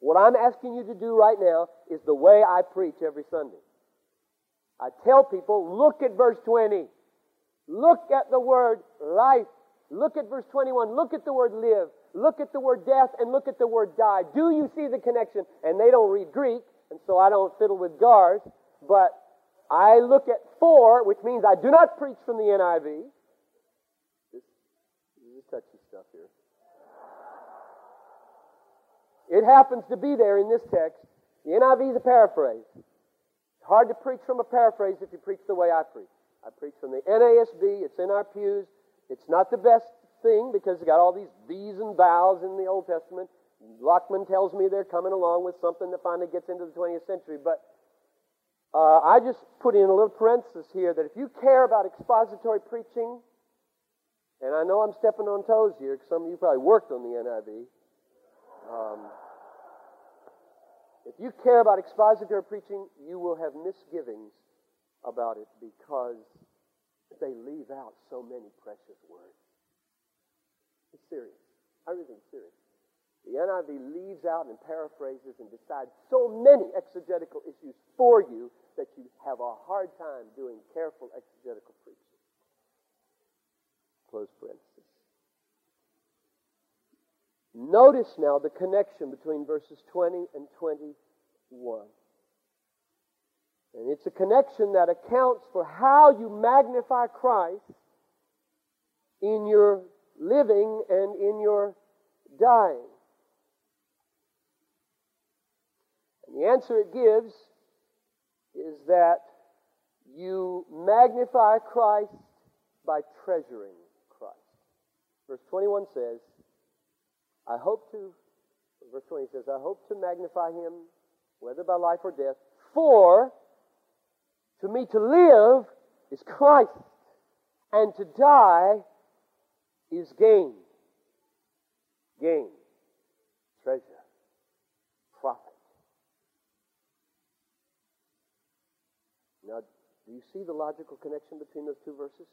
What 0.00 0.16
I'm 0.16 0.34
asking 0.34 0.74
you 0.74 0.84
to 0.84 0.94
do 0.94 1.16
right 1.16 1.36
now 1.38 1.68
is 1.90 2.00
the 2.06 2.14
way 2.14 2.42
I 2.42 2.62
preach 2.62 2.96
every 3.04 3.24
Sunday. 3.30 3.60
I 4.80 4.88
tell 5.04 5.24
people, 5.24 5.76
look 5.76 6.02
at 6.02 6.16
verse 6.16 6.38
20. 6.44 6.86
Look 7.70 8.10
at 8.10 8.30
the 8.30 8.40
word 8.40 8.80
life. 9.00 9.46
Look 9.90 10.16
at 10.16 10.28
verse 10.28 10.44
21. 10.50 10.94
Look 10.94 11.14
at 11.14 11.24
the 11.24 11.32
word 11.32 11.54
live. 11.54 11.88
Look 12.14 12.40
at 12.40 12.52
the 12.52 12.58
word 12.58 12.84
death 12.84 13.10
and 13.20 13.30
look 13.30 13.46
at 13.46 13.58
the 13.58 13.66
word 13.66 13.96
die. 13.96 14.22
Do 14.34 14.50
you 14.50 14.68
see 14.74 14.88
the 14.90 14.98
connection? 14.98 15.46
And 15.62 15.78
they 15.78 15.90
don't 15.90 16.10
read 16.10 16.32
Greek, 16.32 16.62
and 16.90 16.98
so 17.06 17.18
I 17.18 17.30
don't 17.30 17.56
fiddle 17.60 17.78
with 17.78 17.98
GARS, 18.00 18.40
but 18.88 19.14
I 19.70 20.00
look 20.00 20.26
at 20.26 20.42
four, 20.58 21.06
which 21.06 21.18
means 21.22 21.44
I 21.46 21.54
do 21.54 21.70
not 21.70 21.96
preach 21.96 22.18
from 22.26 22.38
the 22.38 22.50
NIV. 22.50 23.06
This, 24.34 24.42
this 25.22 25.38
is 25.38 25.44
touchy 25.48 25.78
stuff 25.88 26.06
here. 26.10 26.26
It 29.30 29.44
happens 29.44 29.84
to 29.90 29.96
be 29.96 30.16
there 30.16 30.38
in 30.38 30.50
this 30.50 30.62
text. 30.74 30.98
The 31.46 31.52
NIV 31.52 31.90
is 31.90 31.96
a 31.96 32.00
paraphrase. 32.00 32.66
It's 32.74 33.62
hard 33.62 33.86
to 33.88 33.94
preach 33.94 34.20
from 34.26 34.40
a 34.40 34.44
paraphrase 34.44 34.96
if 35.00 35.10
you 35.12 35.18
preach 35.18 35.38
the 35.46 35.54
way 35.54 35.70
I 35.70 35.82
preach. 35.86 36.10
I 36.44 36.48
preach 36.58 36.74
from 36.80 36.92
the 36.92 37.02
NASB. 37.08 37.84
It's 37.84 37.98
in 37.98 38.10
our 38.10 38.24
pews. 38.24 38.66
It's 39.08 39.28
not 39.28 39.50
the 39.50 39.58
best 39.58 39.86
thing 40.22 40.50
because 40.52 40.76
it's 40.76 40.86
got 40.86 41.00
all 41.00 41.12
these 41.12 41.32
these 41.48 41.78
and 41.80 41.96
thous 41.96 42.42
in 42.42 42.56
the 42.56 42.66
Old 42.66 42.86
Testament. 42.86 43.28
Lockman 43.82 44.26
tells 44.26 44.54
me 44.54 44.68
they're 44.70 44.84
coming 44.84 45.12
along 45.12 45.44
with 45.44 45.54
something 45.60 45.90
that 45.90 46.02
finally 46.02 46.28
gets 46.32 46.48
into 46.48 46.64
the 46.64 46.72
20th 46.72 47.06
century. 47.06 47.36
But 47.42 47.60
uh, 48.72 49.00
I 49.00 49.20
just 49.20 49.40
put 49.60 49.74
in 49.74 49.84
a 49.84 49.92
little 49.92 50.08
parenthesis 50.08 50.66
here 50.72 50.94
that 50.94 51.04
if 51.04 51.12
you 51.16 51.30
care 51.40 51.64
about 51.64 51.84
expository 51.84 52.60
preaching, 52.60 53.20
and 54.40 54.54
I 54.54 54.64
know 54.64 54.80
I'm 54.80 54.96
stepping 54.96 55.28
on 55.28 55.44
toes 55.44 55.76
here 55.78 55.96
because 55.96 56.08
some 56.08 56.24
of 56.24 56.30
you 56.30 56.38
probably 56.38 56.64
worked 56.64 56.90
on 56.90 57.02
the 57.02 57.20
NIV. 57.20 57.68
Um, 58.72 59.00
if 61.04 61.14
you 61.18 61.32
care 61.42 61.60
about 61.60 61.78
expository 61.78 62.44
preaching, 62.44 62.86
you 63.04 63.18
will 63.18 63.36
have 63.36 63.52
misgivings 63.52 64.32
about 65.04 65.36
it 65.36 65.48
because 65.60 66.20
they 67.20 67.34
leave 67.34 67.70
out 67.70 67.94
so 68.08 68.22
many 68.22 68.48
precious 68.62 68.98
words. 69.08 69.38
It's 70.94 71.02
serious. 71.08 71.40
I 71.86 71.92
really 71.92 72.06
think 72.06 72.20
it's 72.22 72.30
serious. 72.30 72.54
The 73.24 73.36
NIV 73.36 73.92
leaves 73.92 74.24
out 74.24 74.46
and 74.48 74.56
paraphrases 74.64 75.36
and 75.38 75.50
decides 75.50 75.90
so 76.08 76.28
many 76.28 76.72
exegetical 76.72 77.42
issues 77.44 77.76
for 77.96 78.22
you 78.22 78.50
that 78.76 78.88
you 78.96 79.04
have 79.24 79.40
a 79.40 79.54
hard 79.66 79.90
time 79.98 80.24
doing 80.36 80.56
careful 80.72 81.10
exegetical 81.12 81.74
preaching. 81.84 82.16
Close 84.08 84.28
parenthesis. 84.40 84.88
Notice 87.54 88.14
now 88.18 88.38
the 88.38 88.50
connection 88.50 89.10
between 89.10 89.44
verses 89.44 89.82
20 89.92 90.24
and 90.34 90.46
21. 90.58 90.94
And 93.74 93.90
it's 93.90 94.06
a 94.06 94.10
connection 94.10 94.72
that 94.72 94.88
accounts 94.88 95.44
for 95.52 95.64
how 95.64 96.10
you 96.18 96.28
magnify 96.28 97.06
Christ 97.06 97.62
in 99.22 99.46
your 99.46 99.82
living 100.18 100.82
and 100.88 101.14
in 101.16 101.40
your 101.40 101.74
dying. 102.38 102.82
And 106.26 106.36
the 106.36 106.46
answer 106.48 106.78
it 106.78 106.92
gives 106.92 107.32
is 108.54 108.74
that 108.88 109.18
you 110.14 110.66
magnify 110.72 111.58
Christ 111.58 112.12
by 112.84 113.00
treasuring 113.24 113.76
Christ. 114.08 114.34
Verse 115.28 115.40
21 115.48 115.86
says, 115.94 116.18
I 117.46 117.56
hope 117.56 117.90
to, 117.92 118.12
verse 118.92 119.04
20 119.08 119.26
says, 119.32 119.44
I 119.48 119.58
hope 119.60 119.86
to 119.88 119.94
magnify 119.94 120.50
him, 120.50 120.72
whether 121.38 121.62
by 121.62 121.76
life 121.76 122.00
or 122.02 122.10
death, 122.10 122.36
for 122.74 123.32
to 124.60 124.68
me 124.68 124.86
to 124.92 124.98
live 125.00 125.64
is 126.10 126.22
Christ, 126.26 126.70
and 127.72 127.94
to 127.96 128.04
die 128.18 128.76
is 129.90 130.12
gain. 130.18 130.54
Gain, 132.20 132.48
treasure, 133.62 133.82
profit. 135.20 135.40
Now, 139.46 139.60
do 140.06 140.12
you 140.12 140.20
see 140.32 140.42
the 140.44 140.52
logical 140.52 140.96
connection 140.98 141.38
between 141.38 141.66
those 141.66 141.80
two 141.84 141.96
verses? 141.96 142.26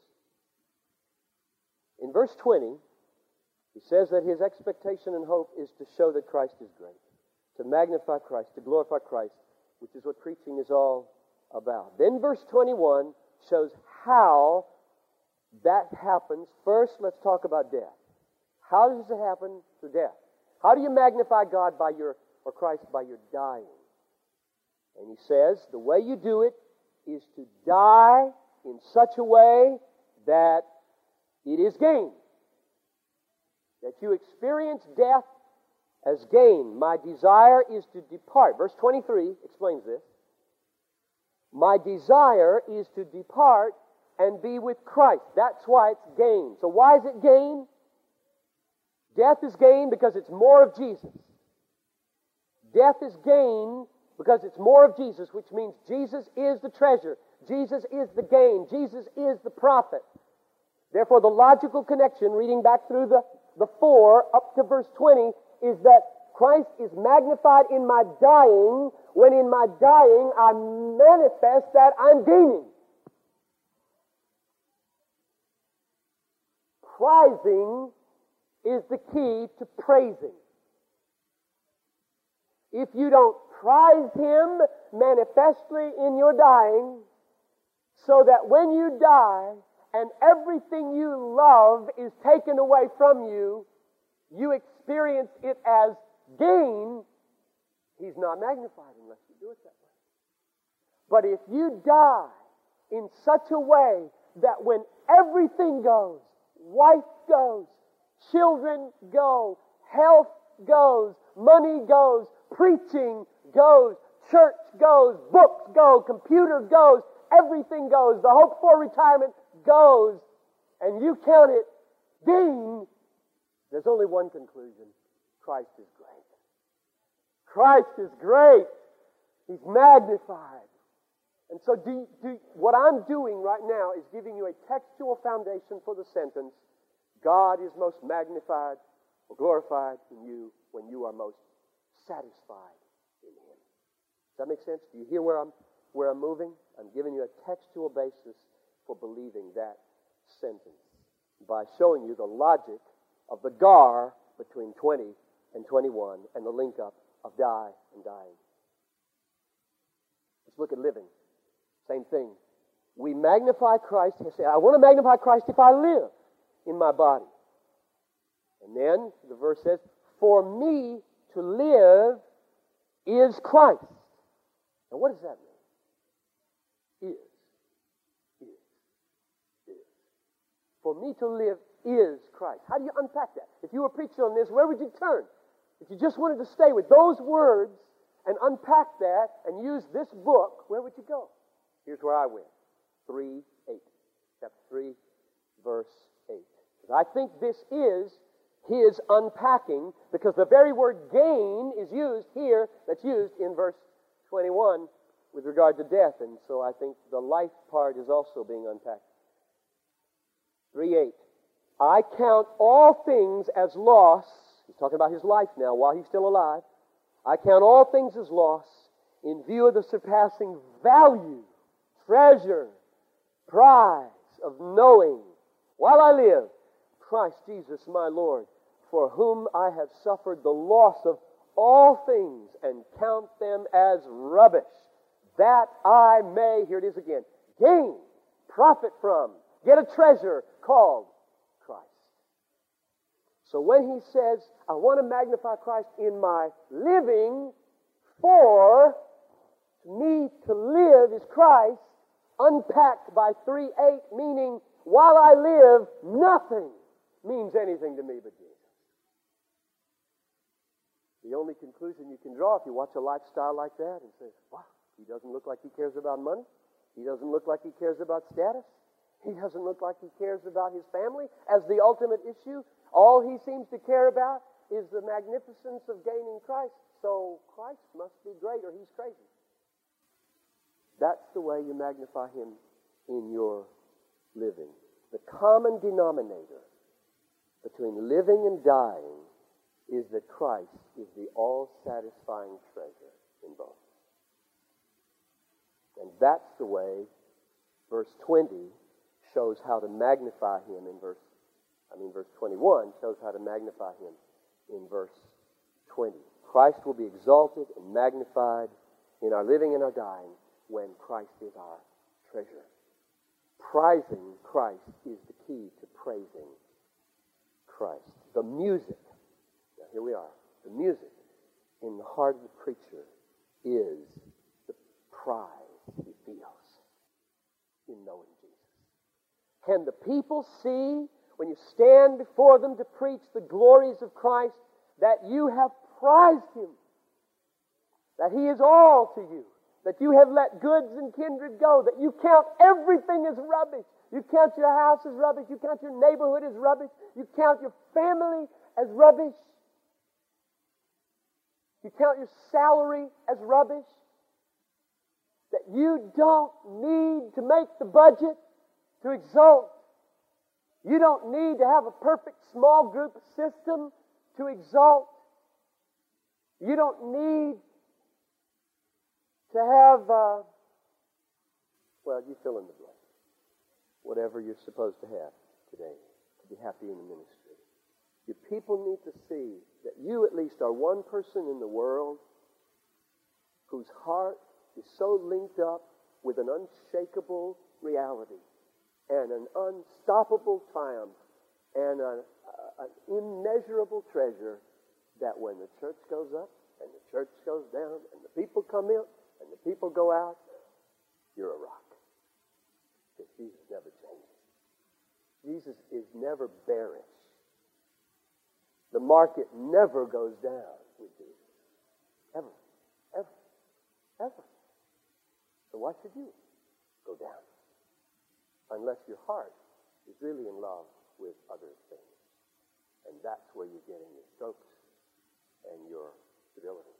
In 2.02 2.12
verse 2.12 2.34
20, 2.42 2.76
he 3.74 3.80
says 3.88 4.10
that 4.10 4.24
his 4.24 4.40
expectation 4.40 5.14
and 5.14 5.26
hope 5.26 5.50
is 5.58 5.70
to 5.78 5.86
show 5.96 6.12
that 6.12 6.26
Christ 6.26 6.54
is 6.60 6.70
great, 6.76 7.00
to 7.56 7.64
magnify 7.64 8.18
Christ, 8.18 8.54
to 8.56 8.60
glorify 8.60 8.98
Christ, 8.98 9.34
which 9.80 9.94
is 9.94 10.04
what 10.04 10.20
preaching 10.20 10.58
is 10.58 10.70
all 10.70 11.10
about. 11.54 11.98
Then 11.98 12.20
verse 12.20 12.44
21 12.50 13.12
shows 13.48 13.70
how 14.04 14.66
that 15.64 15.86
happens. 16.00 16.48
First, 16.64 16.94
let's 17.00 17.18
talk 17.22 17.44
about 17.44 17.72
death. 17.72 17.96
How 18.70 18.88
does 18.88 19.10
it 19.10 19.22
happen 19.22 19.62
through 19.80 19.92
death? 19.92 20.14
How 20.62 20.74
do 20.74 20.82
you 20.82 20.90
magnify 20.90 21.44
God 21.50 21.78
by 21.78 21.90
your, 21.96 22.16
or 22.44 22.52
Christ 22.52 22.84
by 22.92 23.02
your 23.02 23.18
dying? 23.32 23.64
And 25.00 25.08
he 25.08 25.16
says 25.26 25.58
the 25.70 25.78
way 25.78 25.98
you 26.00 26.16
do 26.16 26.42
it 26.42 26.54
is 27.10 27.22
to 27.36 27.46
die 27.66 28.28
in 28.64 28.78
such 28.92 29.16
a 29.16 29.24
way 29.24 29.76
that 30.26 30.62
it 31.46 31.60
is 31.60 31.76
gain 31.78 32.12
that 33.82 33.94
you 34.00 34.12
experience 34.12 34.82
death 34.96 35.24
as 36.06 36.24
gain. 36.30 36.78
My 36.78 36.96
desire 36.96 37.62
is 37.70 37.84
to 37.92 38.00
depart. 38.10 38.58
Verse 38.58 38.74
23 38.80 39.34
explains 39.44 39.84
this. 39.84 40.02
My 41.52 41.76
desire 41.78 42.62
is 42.70 42.86
to 42.94 43.04
depart 43.04 43.72
and 44.18 44.42
be 44.42 44.58
with 44.58 44.78
Christ. 44.84 45.24
That's 45.36 45.62
why 45.66 45.92
it's 45.92 46.06
gain. 46.16 46.56
So, 46.60 46.68
why 46.68 46.96
is 46.96 47.04
it 47.04 47.22
gain? 47.22 47.66
Death 49.16 49.38
is 49.42 49.56
gain 49.56 49.90
because 49.90 50.14
it's 50.16 50.30
more 50.30 50.62
of 50.62 50.76
Jesus. 50.76 51.10
Death 52.74 52.96
is 53.02 53.16
gain 53.24 53.86
because 54.18 54.44
it's 54.44 54.58
more 54.58 54.84
of 54.84 54.96
Jesus, 54.96 55.30
which 55.32 55.50
means 55.52 55.74
Jesus 55.88 56.26
is 56.36 56.60
the 56.60 56.70
treasure. 56.70 57.16
Jesus 57.46 57.84
is 57.90 58.08
the 58.14 58.22
gain. 58.22 58.66
Jesus 58.70 59.06
is 59.16 59.38
the 59.42 59.50
profit. 59.50 60.02
Therefore, 60.92 61.20
the 61.20 61.28
logical 61.28 61.82
connection, 61.84 62.32
reading 62.32 62.62
back 62.62 62.86
through 62.88 63.08
the 63.08 63.22
the 63.58 63.66
4 63.80 64.24
up 64.34 64.54
to 64.54 64.62
verse 64.62 64.86
20 64.96 65.32
is 65.62 65.78
that 65.82 66.02
Christ 66.38 66.70
is 66.78 66.92
magnified 66.96 67.66
in 67.68 67.84
my 67.84 68.04
dying, 68.22 68.90
when 69.12 69.32
in 69.32 69.50
my 69.50 69.66
dying 69.80 70.30
I 70.38 70.52
manifest 70.54 71.66
that 71.74 71.94
I'm 71.98 72.24
gaining. 72.24 72.64
Prizing 76.96 77.90
is 78.64 78.84
the 78.88 78.98
key 79.10 79.48
to 79.58 79.66
praising. 79.80 80.38
If 82.72 82.88
you 82.94 83.10
don't 83.10 83.36
prize 83.60 84.10
Him 84.14 84.60
manifestly 84.92 85.90
in 86.06 86.16
your 86.16 86.34
dying, 86.38 87.00
so 88.06 88.22
that 88.24 88.48
when 88.48 88.70
you 88.70 88.96
die, 89.00 89.54
and 89.92 90.08
everything 90.22 90.94
you 90.94 91.34
love 91.36 91.88
is 91.98 92.12
taken 92.22 92.60
away 92.60 92.86
from 92.96 93.24
you, 93.24 93.66
you 94.30 94.52
experience 94.52 95.30
it 95.42 95.58
as 95.66 95.96
gain, 96.38 97.02
he's 97.98 98.16
not 98.16 98.40
magnified 98.40 98.94
unless 99.02 99.18
you 99.28 99.34
do 99.40 99.50
it 99.50 99.58
that 99.64 99.76
way. 99.80 99.88
But 101.10 101.24
if 101.24 101.40
you 101.50 101.80
die 101.84 102.28
in 102.90 103.08
such 103.24 103.50
a 103.50 103.58
way 103.58 104.06
that 104.42 104.62
when 104.62 104.84
everything 105.08 105.82
goes, 105.82 106.20
wife 106.60 107.04
goes, 107.28 107.66
children 108.30 108.90
go, 109.12 109.58
health 109.90 110.28
goes, 110.66 111.14
money 111.36 111.80
goes, 111.86 112.26
preaching 112.52 113.24
goes, 113.54 113.96
church 114.30 114.54
goes, 114.78 115.16
books 115.32 115.70
go, 115.74 116.02
computer 116.06 116.60
goes, 116.70 117.00
everything 117.32 117.88
goes, 117.88 118.20
the 118.22 118.30
hope 118.30 118.60
for 118.60 118.78
retirement 118.78 119.32
goes, 119.66 120.18
and 120.80 121.02
you 121.02 121.16
count 121.24 121.50
it 121.50 121.64
gain, 122.26 122.86
there's 123.70 123.86
only 123.86 124.06
one 124.06 124.30
conclusion 124.30 124.86
Christ 125.48 125.80
is 125.80 125.88
great. 125.96 126.28
Christ 127.48 127.96
is 127.96 128.12
great. 128.20 128.68
He's 129.48 129.64
magnified. 129.64 130.68
And 131.48 131.58
so, 131.64 131.72
do, 131.72 132.04
do, 132.20 132.36
what 132.52 132.76
I'm 132.76 133.00
doing 133.08 133.40
right 133.40 133.64
now 133.64 133.96
is 133.96 134.04
giving 134.12 134.36
you 134.36 134.44
a 134.44 134.52
textual 134.68 135.18
foundation 135.24 135.80
for 135.86 135.94
the 135.94 136.04
sentence 136.12 136.52
God 137.24 137.64
is 137.64 137.72
most 137.78 137.96
magnified 138.04 138.76
or 139.30 139.36
glorified 139.36 139.96
in 140.12 140.22
you 140.28 140.52
when 140.72 140.86
you 140.86 141.06
are 141.06 141.14
most 141.14 141.40
satisfied 142.06 142.76
in 143.24 143.32
Him. 143.32 143.56
Does 144.36 144.44
that 144.44 144.48
make 144.48 144.60
sense? 144.60 144.84
Do 144.92 144.98
you 144.98 145.06
hear 145.08 145.22
where 145.22 145.40
I'm, 145.40 145.52
where 145.92 146.10
I'm 146.10 146.20
moving? 146.20 146.52
I'm 146.78 146.92
giving 146.94 147.14
you 147.14 147.24
a 147.24 147.48
textual 147.48 147.88
basis 147.88 148.36
for 148.86 148.94
believing 148.94 149.48
that 149.56 149.78
sentence 150.28 150.84
by 151.48 151.64
showing 151.78 152.04
you 152.04 152.14
the 152.14 152.28
logic 152.28 152.84
of 153.30 153.40
the 153.40 153.50
gar 153.50 154.12
between 154.36 154.74
20 154.74 155.16
and 155.54 155.66
21 155.66 156.20
and 156.34 156.44
the 156.44 156.50
link 156.50 156.74
up 156.82 156.94
of 157.24 157.36
die 157.36 157.70
and 157.94 158.04
dying. 158.04 158.36
Let's 160.46 160.58
look 160.58 160.72
at 160.72 160.78
living. 160.78 161.06
Same 161.88 162.04
thing. 162.04 162.30
We 162.96 163.14
magnify 163.14 163.78
Christ. 163.78 164.16
I 164.20 164.56
want 164.58 164.74
to 164.74 164.78
magnify 164.78 165.16
Christ 165.16 165.46
if 165.48 165.58
I 165.58 165.72
live 165.72 166.10
in 166.66 166.78
my 166.78 166.92
body. 166.92 167.24
And 168.64 168.76
then 168.76 169.12
the 169.28 169.36
verse 169.36 169.58
says, 169.62 169.78
For 170.18 170.42
me 170.42 171.00
to 171.34 171.40
live 171.40 172.18
is 173.06 173.40
Christ. 173.42 173.84
Now, 174.90 174.98
what 174.98 175.12
does 175.12 175.22
that 175.22 175.38
mean? 177.00 177.12
Is. 177.12 177.18
Is. 178.40 178.48
Is. 179.68 179.84
For 180.82 180.94
me 180.94 181.14
to 181.20 181.28
live 181.28 181.58
is 181.84 182.18
Christ. 182.32 182.60
How 182.68 182.78
do 182.78 182.84
you 182.84 182.92
unpack 182.98 183.34
that? 183.36 183.48
If 183.62 183.72
you 183.72 183.82
were 183.82 183.88
preaching 183.88 184.24
on 184.24 184.34
this, 184.34 184.50
where 184.50 184.66
would 184.66 184.78
you 184.78 184.92
turn? 184.98 185.24
If 185.80 185.90
you 185.90 185.98
just 185.98 186.18
wanted 186.18 186.42
to 186.42 186.50
stay 186.50 186.72
with 186.72 186.88
those 186.88 187.20
words 187.20 187.72
and 188.26 188.36
unpack 188.42 188.86
that 189.00 189.28
and 189.46 189.64
use 189.64 189.84
this 189.92 190.08
book, 190.24 190.64
where 190.68 190.82
would 190.82 190.92
you 190.96 191.04
go? 191.06 191.28
Here's 191.86 192.00
where 192.00 192.16
I 192.16 192.26
went. 192.26 192.46
3 193.06 193.40
8. 193.68 193.76
Chapter 194.40 194.62
3, 194.68 194.92
verse 195.64 195.86
8. 196.30 196.36
I 196.94 197.02
think 197.14 197.32
this 197.40 197.56
is 197.70 198.12
his 198.68 199.00
unpacking 199.08 199.92
because 200.12 200.34
the 200.36 200.46
very 200.46 200.72
word 200.72 200.96
gain 201.12 201.72
is 201.80 201.90
used 201.92 202.28
here, 202.34 202.68
that's 202.86 203.04
used 203.04 203.34
in 203.40 203.54
verse 203.54 203.74
21 204.28 204.86
with 205.32 205.44
regard 205.44 205.76
to 205.78 205.84
death. 205.84 206.14
And 206.20 206.38
so 206.46 206.60
I 206.60 206.72
think 206.78 206.96
the 207.10 207.18
life 207.18 207.50
part 207.70 207.96
is 207.96 208.08
also 208.08 208.44
being 208.44 208.66
unpacked. 208.68 209.02
3 210.72 210.96
8. 210.96 211.08
I 211.80 212.02
count 212.16 212.48
all 212.58 213.02
things 213.06 213.48
as 213.56 213.74
loss. 213.76 214.26
He's 214.68 214.76
talking 214.76 214.96
about 214.96 215.12
his 215.12 215.24
life 215.24 215.48
now 215.58 215.74
while 215.74 215.96
he's 215.96 216.06
still 216.06 216.28
alive. 216.28 216.62
I 217.26 217.36
count 217.36 217.64
all 217.64 217.84
things 217.90 218.16
as 218.16 218.30
loss 218.30 218.66
in 219.24 219.42
view 219.42 219.66
of 219.66 219.74
the 219.74 219.82
surpassing 219.82 220.56
value, 220.82 221.42
treasure, 222.06 222.68
prize 223.48 224.10
of 224.44 224.54
knowing 224.60 225.20
while 225.78 226.00
I 226.00 226.12
live 226.12 226.48
Christ 227.00 227.36
Jesus 227.46 227.80
my 227.88 228.08
Lord, 228.08 228.44
for 228.90 229.08
whom 229.08 229.48
I 229.54 229.70
have 229.70 229.88
suffered 230.04 230.42
the 230.42 230.50
loss 230.50 230.98
of 231.04 231.18
all 231.56 232.04
things 232.06 232.50
and 232.62 232.84
count 232.98 233.26
them 233.40 233.64
as 233.74 234.00
rubbish, 234.06 234.62
that 235.38 235.66
I 235.84 236.20
may, 236.34 236.64
here 236.68 236.78
it 236.78 236.84
is 236.84 236.96
again, 236.96 237.24
gain, 237.60 237.96
profit 238.48 238.90
from, 239.00 239.32
get 239.64 239.78
a 239.78 239.86
treasure 239.94 240.44
called. 240.60 241.06
So 243.50 243.60
when 243.60 243.88
he 243.88 244.00
says, 244.12 244.44
I 244.68 244.74
want 244.74 245.00
to 245.00 245.06
magnify 245.08 245.56
Christ 245.56 245.88
in 245.98 246.20
my 246.20 246.48
living, 246.70 247.52
for 248.20 248.94
me 249.88 250.28
to 250.46 250.52
live 250.52 251.12
is 251.16 251.24
Christ, 251.32 251.80
unpacked 252.38 253.14
by 253.14 253.32
3 253.44 253.64
8, 253.64 253.72
meaning 254.14 254.60
while 254.84 255.16
I 255.16 255.32
live, 255.32 255.88
nothing 256.04 256.68
means 257.24 257.54
anything 257.56 257.96
to 257.96 258.02
me 258.02 258.20
but 258.22 258.36
Jesus. 258.36 258.56
The 261.24 261.36
only 261.36 261.54
conclusion 261.54 262.08
you 262.10 262.18
can 262.22 262.34
draw 262.34 262.56
if 262.56 262.62
you 262.64 262.72
watch 262.72 262.92
a 262.96 263.00
lifestyle 263.00 263.56
like 263.56 263.76
that 263.78 264.00
and 264.00 264.12
say, 264.18 264.32
wow, 264.52 264.64
he 264.96 265.04
doesn't 265.04 265.30
look 265.30 265.46
like 265.46 265.58
he 265.62 265.68
cares 265.70 265.96
about 265.96 266.20
money. 266.20 266.42
He 266.96 267.04
doesn't 267.04 267.28
look 267.28 267.46
like 267.46 267.60
he 267.62 267.72
cares 267.78 268.00
about 268.00 268.24
status. 268.32 268.64
He 269.24 269.32
doesn't 269.32 269.62
look 269.62 269.82
like 269.82 269.96
he 270.00 270.08
cares 270.18 270.40
about 270.46 270.72
his 270.72 270.84
family 270.92 271.26
as 271.52 271.62
the 271.68 271.80
ultimate 271.82 272.20
issue. 272.24 272.62
All 272.92 273.20
he 273.20 273.36
seems 273.44 273.68
to 273.70 273.78
care 273.78 274.08
about 274.08 274.42
is 274.70 274.84
the 274.92 275.02
magnificence 275.02 275.84
of 275.88 276.04
gaining 276.04 276.40
Christ. 276.44 276.74
So 277.02 277.38
Christ 277.54 277.84
must 277.96 278.14
be 278.24 278.32
great 278.40 278.60
or 278.64 278.72
he's 278.72 278.90
crazy. 278.96 279.28
That's 281.00 281.24
the 281.34 281.40
way 281.40 281.60
you 281.60 281.74
magnify 281.74 282.28
him 282.34 282.54
in 283.08 283.30
your 283.30 283.66
living. 284.34 284.70
The 285.12 285.20
common 285.30 285.78
denominator 285.80 286.62
between 287.62 288.08
living 288.08 288.44
and 288.46 288.62
dying 288.64 289.24
is 289.88 290.04
that 290.12 290.28
Christ 290.28 290.68
is 291.00 291.06
the 291.16 291.28
all 291.34 291.70
satisfying 291.84 292.58
treasure 292.74 293.14
in 293.46 293.54
both. 293.56 293.78
And 296.00 296.10
that's 296.20 296.50
the 296.58 296.66
way 296.66 297.06
verse 297.90 298.08
20 298.26 298.48
shows 299.34 299.56
how 299.66 299.80
to 299.80 299.88
magnify 299.88 300.60
him 300.68 300.86
in 300.86 301.00
verse, 301.00 301.18
I 301.92 301.98
mean, 301.98 302.12
verse 302.12 302.28
21 302.38 302.92
shows 303.00 303.16
how 303.22 303.30
to 303.30 303.38
magnify 303.38 303.92
him 304.00 304.12
in 304.70 304.88
verse 304.88 305.12
20. 305.94 306.14
Christ 306.50 306.78
will 306.84 306.94
be 306.94 307.04
exalted 307.04 307.66
and 307.76 307.92
magnified 307.92 308.68
in 309.22 309.32
our 309.32 309.44
living 309.44 309.74
and 309.74 309.82
our 309.82 309.90
dying 309.90 310.30
when 310.68 310.88
Christ 310.98 311.32
is 311.42 311.52
our 311.58 311.78
treasure. 312.30 312.64
Prizing 313.58 314.34
Christ 314.42 314.80
is 315.04 315.18
the 315.26 315.34
key 315.46 315.68
to 315.80 315.86
praising 316.02 316.48
Christ. 317.66 318.02
The 318.34 318.42
music, 318.42 318.98
now 319.78 319.84
here 319.92 320.02
we 320.02 320.14
are, 320.14 320.32
the 320.64 320.70
music 320.70 321.12
in 321.82 321.98
the 321.98 322.04
heart 322.04 322.36
of 322.36 322.42
the 322.42 322.48
preacher 322.62 323.04
is 323.64 323.98
the 324.66 324.74
prize 325.12 325.48
he 325.96 326.12
feels 326.24 326.68
in 327.88 327.96
knowing 328.04 328.28
Jesus. 328.40 328.56
Can 329.66 329.84
the 329.84 329.92
people 329.92 330.46
see 330.62 331.06
when 331.38 331.48
you 331.48 331.56
stand 331.72 332.18
before 332.18 332.58
them 332.58 332.76
to 332.76 332.84
preach 332.84 333.22
the 333.32 333.40
glories 333.40 334.02
of 334.02 334.12
Christ 334.12 334.58
that 335.00 335.22
you 335.24 335.46
have 335.46 335.70
prized 335.98 336.50
him? 336.54 336.74
That 338.18 338.34
he 338.34 338.50
is 338.50 338.60
all 338.60 339.14
to 339.14 339.22
you? 339.22 339.46
That 339.86 340.02
you 340.02 340.10
have 340.18 340.28
let 340.28 340.60
goods 340.60 340.90
and 340.98 341.14
kindred 341.14 341.62
go? 341.62 341.86
That 341.86 342.02
you 342.02 342.12
count 342.20 342.46
everything 342.60 343.24
as 343.30 343.38
rubbish? 343.38 343.86
You 344.12 344.26
count 344.26 344.52
your 344.58 344.74
house 344.74 345.06
as 345.06 345.14
rubbish. 345.14 345.46
You 345.48 345.58
count 345.62 345.78
your 345.80 345.94
neighborhood 345.94 346.42
as 346.42 346.58
rubbish. 346.58 346.90
You 347.14 347.26
count 347.36 347.62
your 347.62 347.72
family 347.94 348.50
as 348.74 348.90
rubbish. 348.90 349.38
You 351.84 351.90
count 351.96 352.18
your 352.18 352.28
salary 352.50 353.06
as 353.30 353.38
rubbish. 353.40 353.86
That 355.52 355.62
you 355.72 356.10
don't 356.16 356.52
need 356.82 357.34
to 357.36 357.42
make 357.46 357.70
the 357.78 357.86
budget 357.86 358.34
to 359.06 359.12
exalt. 359.12 359.70
You 360.84 360.98
don't 360.98 361.32
need 361.32 361.58
to 361.58 361.66
have 361.66 361.86
a 361.86 361.90
perfect 361.90 362.36
small 362.52 362.90
group 362.90 363.12
system 363.36 363.90
to 364.36 364.46
exalt. 364.46 365.08
You 366.60 366.76
don't 366.76 367.12
need 367.12 367.56
to 369.52 369.58
have, 369.58 370.00
uh, 370.10 370.42
well, 372.04 372.22
you 372.26 372.36
fill 372.42 372.58
in 372.58 372.66
the 372.66 372.74
blank 372.78 372.96
whatever 374.02 374.40
you're 374.40 374.56
supposed 374.64 375.00
to 375.00 375.06
have 375.06 375.32
today 375.70 375.98
to 376.40 376.46
be 376.48 376.56
happy 376.62 376.88
in 376.90 376.96
the 376.96 377.02
ministry. 377.02 377.58
Your 378.26 378.36
people 378.48 378.84
need 378.84 379.04
to 379.04 379.18
see 379.28 379.58
that 379.84 379.94
you 380.00 380.26
at 380.26 380.34
least 380.34 380.60
are 380.60 380.72
one 380.72 381.02
person 381.02 381.48
in 381.50 381.60
the 381.60 381.68
world 381.68 382.18
whose 383.66 383.86
heart 384.04 384.38
is 384.76 384.84
so 384.98 385.20
linked 385.22 385.58
up 385.58 385.82
with 386.22 386.38
an 386.38 386.48
unshakable 386.48 387.58
reality 387.82 388.40
and 389.10 389.32
an 389.32 389.46
unstoppable 389.56 390.62
triumph 390.72 391.16
and 391.74 392.00
uh, 392.00 392.20
an 392.78 392.90
immeasurable 393.08 394.04
treasure 394.12 394.58
that 395.20 395.32
when 395.36 395.58
the 395.58 395.68
church 395.80 395.96
goes 396.10 396.28
up 396.36 396.50
and 396.80 396.90
the 396.92 397.02
church 397.10 397.30
goes 397.44 397.64
down 397.72 397.98
and 398.12 398.20
the 398.22 398.32
people 398.40 398.62
come 398.62 398.86
in 398.86 399.02
and 399.40 399.48
the 399.50 399.60
people 399.68 399.90
go 399.90 400.12
out, 400.12 400.36
you're 401.36 401.54
a 401.54 401.58
rock. 401.58 401.86
Because 403.16 403.30
Jesus 403.36 403.62
never 403.70 403.90
changes. 404.02 404.38
Jesus 405.44 405.78
is 405.90 406.04
never 406.14 406.50
bearish. 406.66 407.02
The 408.92 409.00
market 409.00 409.46
never 409.54 410.06
goes 410.06 410.34
down 410.42 410.76
with 410.98 411.10
Jesus. 411.18 411.34
Ever. 412.36 412.52
Ever. 413.16 413.34
Ever. 414.20 414.44
So 415.72 415.78
why 415.78 415.92
should 416.02 416.12
you 416.16 416.28
go 417.06 417.14
down? 417.16 417.47
Unless 418.70 418.98
your 419.06 419.18
heart 419.26 419.52
is 420.08 420.16
really 420.20 420.48
in 420.48 420.60
love 420.60 420.86
with 421.18 421.34
other 421.50 421.72
things. 421.88 422.16
And 423.06 423.16
that's 423.24 423.48
where 423.54 423.66
you're 423.66 423.88
getting 423.88 424.12
your 424.12 424.28
strokes 424.36 424.68
and 425.72 425.80
your 425.88 426.12
stability. 426.52 426.96